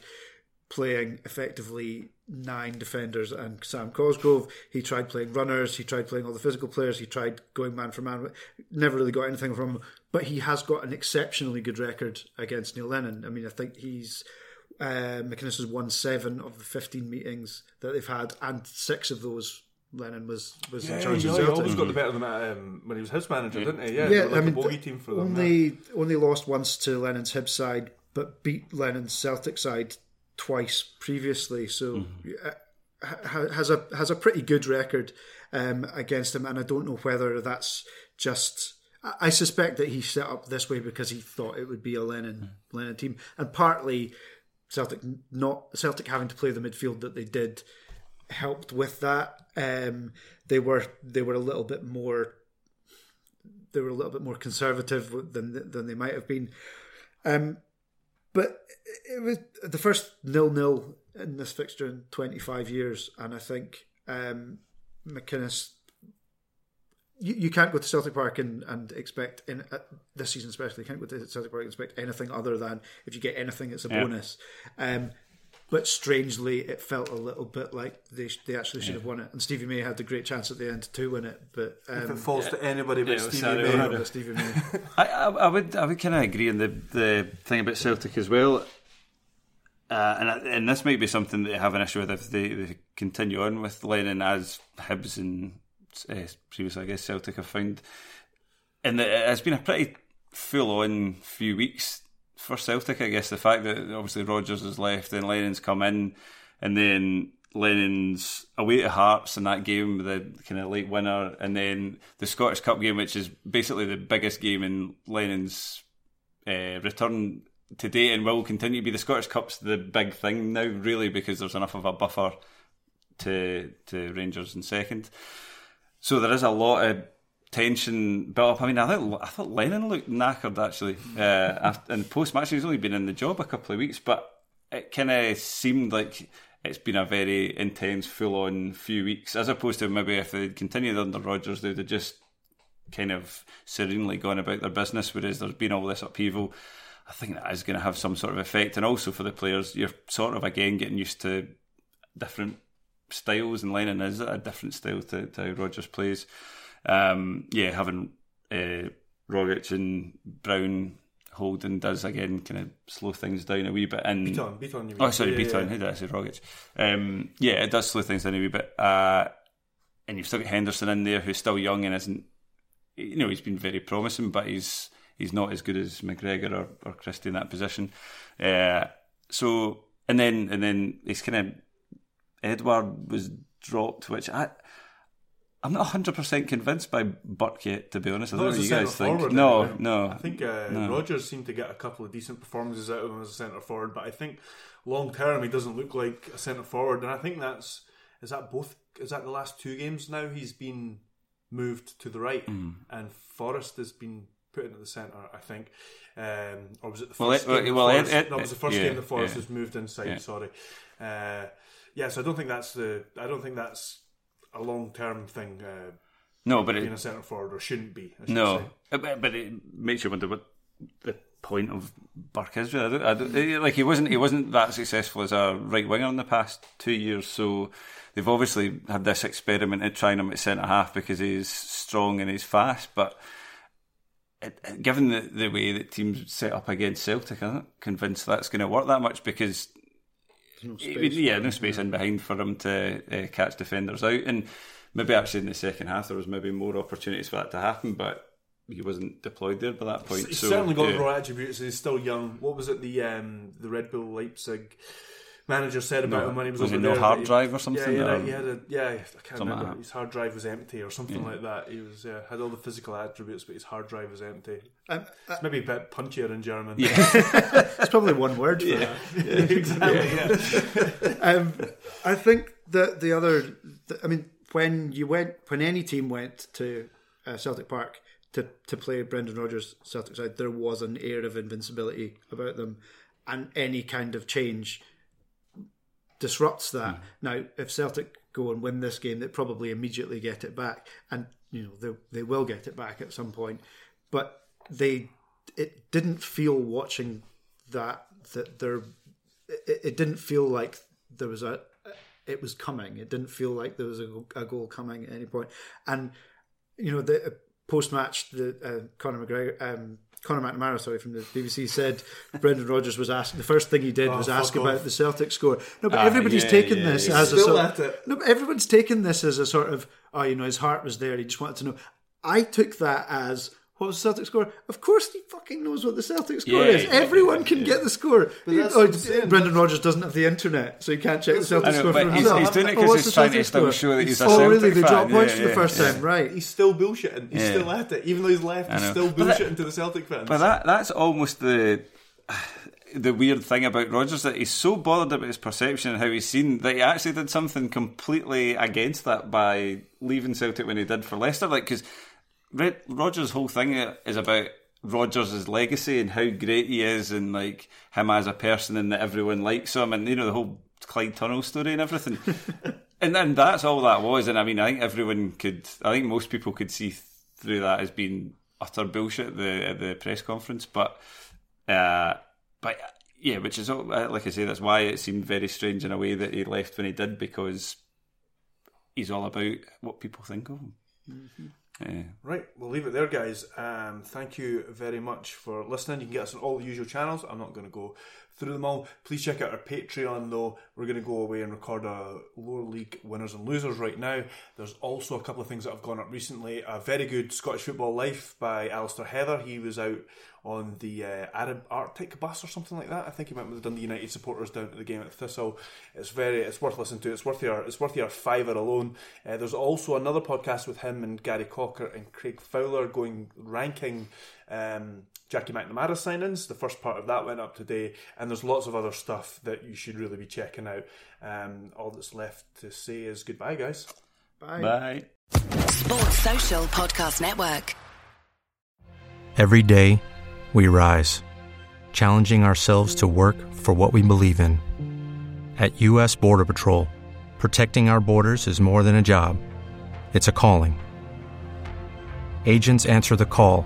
[0.70, 4.48] playing effectively nine defenders and Sam Cosgrove.
[4.72, 5.78] He tried playing runners.
[5.78, 7.00] He tried playing all the physical players.
[7.00, 8.30] He tried going man for man.
[8.70, 9.82] Never really got anything from him.
[10.12, 13.26] But he has got an exceptionally good record against Neil Lennon.
[13.26, 14.24] I mean, I think he's
[14.80, 19.22] uh, McInnes has won seven of the fifteen meetings that they've had, and six of
[19.22, 19.64] those
[19.94, 22.52] Lennon was was Yeah, in charge he of always got the better of them at,
[22.52, 23.96] um, when he was his manager, didn't he?
[23.96, 25.20] Yeah, they Yeah, were like I mean, a bogey team for them.
[25.38, 29.98] only only lost once to Lennon's Hibs side, but beat Lennon's Celtic side
[30.38, 31.68] twice previously.
[31.68, 32.06] So
[32.46, 32.52] uh,
[33.04, 35.12] ha- has a has a pretty good record
[35.54, 37.84] um, against him, and I don't know whether that's
[38.18, 38.76] just.
[39.04, 41.96] I- I suspect that he set up this way because he thought it would be
[41.96, 44.14] a Lennon Lennon team, and partly
[44.70, 45.00] Celtic
[45.32, 47.64] not Celtic having to play the midfield that they did
[48.30, 49.36] helped with that.
[49.56, 50.14] Um,
[50.48, 52.36] they were they were a little bit more
[53.72, 56.50] they were a little bit more conservative than than they might have been.
[57.26, 57.58] Um,
[58.34, 58.66] but
[59.10, 63.86] it was the first nil nil in this fixture in 25 years, and I think
[64.08, 64.60] um,
[65.08, 65.72] McInnes.
[67.22, 69.80] You, you can't go to Celtic Park and, and expect in uh,
[70.16, 73.14] this season especially you can't go to Celtic Park and expect anything other than if
[73.14, 74.04] you get anything it's a Yeah.
[74.04, 74.38] bonus.
[74.78, 75.12] Um,
[75.70, 79.30] but strangely, it felt a little bit like they they actually should have won it.
[79.32, 82.04] And Stevie May had the great chance at the end to win it, but um,
[82.04, 83.92] if it falls to anybody but Yeah, Stevie May, morning.
[83.98, 84.52] but Stevie May.
[84.98, 88.18] I, I, I would I would kind of agree on the the thing about Celtic
[88.18, 88.66] as well,
[89.90, 92.48] uh, and and this might be something that they have an issue with if they,
[92.50, 95.54] they continue on with Lennon as Hibs and
[96.10, 96.16] uh,
[96.50, 97.82] previously I guess Celtic have found,
[98.84, 99.96] and it has been a pretty
[100.32, 102.02] full on few weeks
[102.40, 103.02] for Celtic.
[103.02, 106.16] I guess the fact that obviously Rodgers has left and Lennon's come in,
[106.62, 111.56] and then Lennon's away to Hearts in that game, the kind of late winner, and
[111.56, 115.84] then the Scottish Cup game, which is basically the biggest game in Lennon's
[116.48, 117.42] uh, return
[117.78, 118.92] today, and will continue to be.
[118.92, 122.32] The Scottish Cup's the big thing now, really, because there's enough of a buffer
[123.20, 125.10] to to Rangers in second.
[126.00, 127.04] So there is a lot of
[127.52, 128.62] tension built up.
[128.62, 130.98] I mean, I thought I thought Lennon looked knackered actually.
[131.18, 134.30] Uh, in post match, he's only been in the job a couple of weeks, but
[134.72, 136.30] it kind of seemed like
[136.64, 140.56] it's been a very intense, full on few weeks, as opposed to maybe if they'd
[140.56, 142.16] continued under Rodgers, they'd have just
[142.92, 145.14] kind of serenely gone about their business.
[145.14, 146.54] Whereas there's been all this upheaval.
[147.08, 149.32] I think that is going to have some sort of effect, and also for the
[149.32, 151.48] players, you're sort of again getting used to
[152.16, 152.58] different
[153.10, 156.28] styles, and Lennon is a different style to, to how Rodgers plays.
[156.86, 158.12] Um, yeah, having
[158.52, 158.90] uh,
[159.30, 160.98] Rogic and Brown
[161.34, 164.02] holding does again kind of slow things down a wee bit.
[164.04, 164.98] And Beaton, Beaton, you mean.
[165.02, 165.60] oh, sorry, Yeah, Beaton.
[165.62, 165.66] yeah.
[165.68, 166.08] Who did I say?
[166.08, 166.40] Rogic.
[166.78, 168.74] Um, yeah, it does slow things down a wee bit.
[168.78, 169.28] Uh,
[170.08, 172.24] and you've still got Henderson in there, who's still young and isn't.
[172.98, 176.68] You know, he's been very promising, but he's he's not as good as McGregor or,
[176.84, 177.92] or Christie in that position.
[178.40, 178.86] Uh,
[179.30, 181.54] so and then and then he's kind of
[182.44, 183.30] Edouard was
[183.62, 184.50] dropped, which I.
[185.62, 188.34] I'm not 100% convinced by Burke yet, to be honest.
[188.34, 189.32] I don't know what you guys think.
[189.34, 189.76] No, anyway.
[189.80, 190.08] no.
[190.10, 190.90] I think uh, no.
[190.90, 193.60] Rodgers seemed to get a couple of decent performances out of him as a centre
[193.60, 194.40] forward, but I think
[194.86, 197.82] long term he doesn't look like a centre forward, and I think that's
[198.22, 201.00] is that both is that the last two games now he's been
[201.52, 202.70] moved to the right, Hmm.
[202.90, 205.30] and Forrest has been put into the centre.
[205.34, 205.72] I think,
[206.16, 207.76] um, or was it the Well, first it- game?
[207.76, 209.40] well, it- Forrest, it- no, it was the first yeah, game that Forrest yeah.
[209.40, 210.08] was moved inside.
[210.08, 210.18] Yeah.
[210.20, 210.50] Sorry,
[211.02, 211.46] uh,
[211.96, 212.08] yeah.
[212.10, 214.00] So I don't think that's the I don't think that's
[214.54, 215.62] a long term thing.
[215.64, 215.92] Uh,
[216.46, 218.16] No, but being it, a centre forward or shouldn't be.
[218.28, 218.66] No.
[218.92, 220.46] Uh, but, but it makes you wonder what
[221.04, 221.92] the point of
[222.34, 222.74] Burke is.
[222.74, 222.86] Really.
[222.86, 225.88] I don't, I don't, eh, like he wasn't he wasn't that successful as a right
[225.88, 227.28] winger in the past two years.
[227.28, 227.72] So
[228.16, 232.30] they've obviously had this experiment of trying him at centre half because he's strong and
[232.30, 232.90] he's fast.
[232.96, 233.18] But
[234.42, 238.50] it- given the, the way that teams set up against Celtic, I'm not convinced that's
[238.50, 239.68] going to work that much because
[240.78, 244.22] space yeah, no space in behind for him to uh, catch defenders out.
[244.26, 244.46] And
[244.94, 247.94] maybe actually in the second half there was maybe more opportunities for that to happen,
[247.94, 248.26] but
[248.68, 250.28] he wasn't deployed there by that point.
[250.28, 251.00] He's so, certainly got yeah.
[251.00, 251.60] raw attributes.
[251.60, 252.38] He's still young.
[252.40, 254.78] What was it the um, the Red Bull Leipzig
[255.50, 257.00] manager said about No, him when he was, was over it no there?
[257.00, 258.88] hard that he- drive or something, Yeah, he had, or- a, he had a yeah.
[258.90, 259.78] I can't Something like remember.
[259.80, 261.30] His hard drive was empty or something Yeah.
[261.32, 261.70] like that.
[261.72, 264.60] He was uh, had all the physical attributes, but his hard drive was empty.
[264.88, 266.76] Um, it's maybe a bit punchier in German.
[266.80, 268.94] it's probably one word for Yeah.
[269.16, 269.52] that.
[269.52, 271.10] exactly.
[271.10, 271.16] Yeah.
[271.22, 271.54] um,
[272.06, 273.42] I think that the other,
[273.88, 276.90] the, I mean, when you went, when any team went to
[277.26, 278.00] uh, Celtic Park
[278.34, 282.78] to to play Brendan Rodgers Celtic side, there was an air of invincibility about them,
[283.28, 284.82] and any kind of change
[286.20, 287.00] disrupts that.
[287.22, 291.26] Now, if Celtic go and win this game, they probably immediately get it back, and
[291.52, 293.62] you know they they will get it back at some point.
[294.12, 295.10] But they,
[295.58, 297.24] it didn't feel watching
[297.72, 298.78] that that there,
[299.48, 300.78] it, it didn't feel like
[301.16, 301.62] there was a,
[302.28, 302.98] it was coming.
[302.98, 305.50] It didn't feel like there was a, a goal coming at any point,
[305.88, 306.12] and
[306.78, 309.62] you know the post match, the uh, Conor McGregor.
[309.62, 312.04] Um, Conor McNamara, sorry, from the BBC said
[312.42, 313.38] Brendan Rodgers was asked.
[313.38, 314.62] The first thing he did Oh, was ask off.
[314.64, 315.58] about the Celtic score.
[315.82, 317.20] No, but Ah, everybody's yeah, taken yeah, this yeah.
[317.22, 317.66] as a Still sort.
[317.66, 318.02] at it.
[318.08, 320.98] No, but everyone's taken this as a sort of, oh, you know, his heart was
[320.98, 321.16] there.
[321.18, 321.76] He just wanted to know.
[322.24, 324.54] I took that as what was the Celtic score?
[324.68, 326.84] Of course, he fucking knows what the Celtic score Yeah, is.
[326.84, 327.66] yeah, Everyone yeah, can yeah.
[327.66, 328.32] get the score.
[328.46, 329.30] that's Oh, what I'm saying.
[329.30, 332.00] Brendan Rodgers doesn't have the internet, so he can't check the Celtic know, score for
[332.02, 332.40] he's- himself.
[332.42, 333.72] he's doing it Oh, 'cause what's he's trying to still score?
[333.72, 334.70] show that he's a oh, Celtic really?
[334.70, 335.92] They dropped points Yeah, for the first yeah.
[335.94, 336.32] time, right?
[336.32, 337.32] He's still bullshitting.
[337.34, 337.50] He's Yeah.
[337.52, 338.72] still at it, even though he's left.
[338.72, 340.28] He's still But that- bullshitting to the Celtic fans.
[340.28, 341.82] But that that's almost the
[342.96, 346.28] the weird thing about Rodgers that he's so bothered about his perception and how he's
[346.28, 351.06] seen that he actually did something completely against that by leaving Celtic when he did
[351.06, 351.46] for Leicester.
[351.48, 351.84] Like because
[352.52, 353.74] Rodgers' whole thing
[354.06, 354.48] is about
[354.82, 359.02] Rodgers' legacy and how great he is and like him as a person and that
[359.02, 362.18] everyone likes him and you know the whole Clyde Tunnel story and everything.
[363.02, 364.28] and then that's all that was.
[364.28, 365.68] And I mean, I think everyone could.
[365.84, 366.96] I think most people could see
[367.36, 370.66] through that as being utter bullshit at the at the press conference.
[370.66, 371.00] But
[371.68, 372.16] uh,
[372.62, 372.80] but
[373.22, 375.92] yeah, which is all, uh, like I say, that's why it seemed very strange in
[375.92, 377.76] a way that he left when he did because
[378.96, 380.74] he's all about what people think of him.
[381.82, 382.04] Yeah.
[382.24, 383.46] Right, we'll leave it there, guys.
[383.56, 386.02] Um, thank you very much for listening.
[386.02, 387.24] You can get us on all the usual channels.
[387.28, 387.96] I'm not going to go
[388.40, 388.88] through them all.
[389.04, 390.58] Please check out our Patreon, though.
[390.76, 394.24] We're going to go away and record a lower league winners and losers right now.
[394.56, 396.64] There's also a couple of things that have gone up recently.
[396.68, 399.40] A very good Scottish Football Life by Alistair Heather.
[399.40, 400.00] He was out
[400.46, 403.08] on the uh, Arab Arctic bus or something like that.
[403.08, 405.58] I think he went with the Dundee United supporters down to the game at Thistle.
[405.96, 407.12] It's very, it's worth listening to.
[407.12, 408.96] It's worth your, it's worth your fiver alone.
[409.28, 414.08] Uh, there's also another podcast with him and Gary Cocker and Craig Fowler going ranking
[414.50, 416.48] um, Jackie McNamara signings.
[416.48, 419.64] The first part of that went up today, and there's lots of other stuff that
[419.64, 420.86] you should really be checking out.
[421.22, 423.88] Um, all that's left to say is goodbye, guys.
[424.40, 424.62] Bye.
[424.62, 425.06] Bye.
[425.70, 427.76] Sports Social Podcast Network.
[429.38, 430.02] Every day,
[430.54, 431.24] we rise,
[431.94, 434.60] challenging ourselves to work for what we believe in.
[435.60, 436.16] At U.S.
[436.16, 436.88] Border Patrol,
[437.38, 439.38] protecting our borders is more than a job,
[440.14, 440.80] it's a calling.
[442.46, 443.66] Agents answer the call,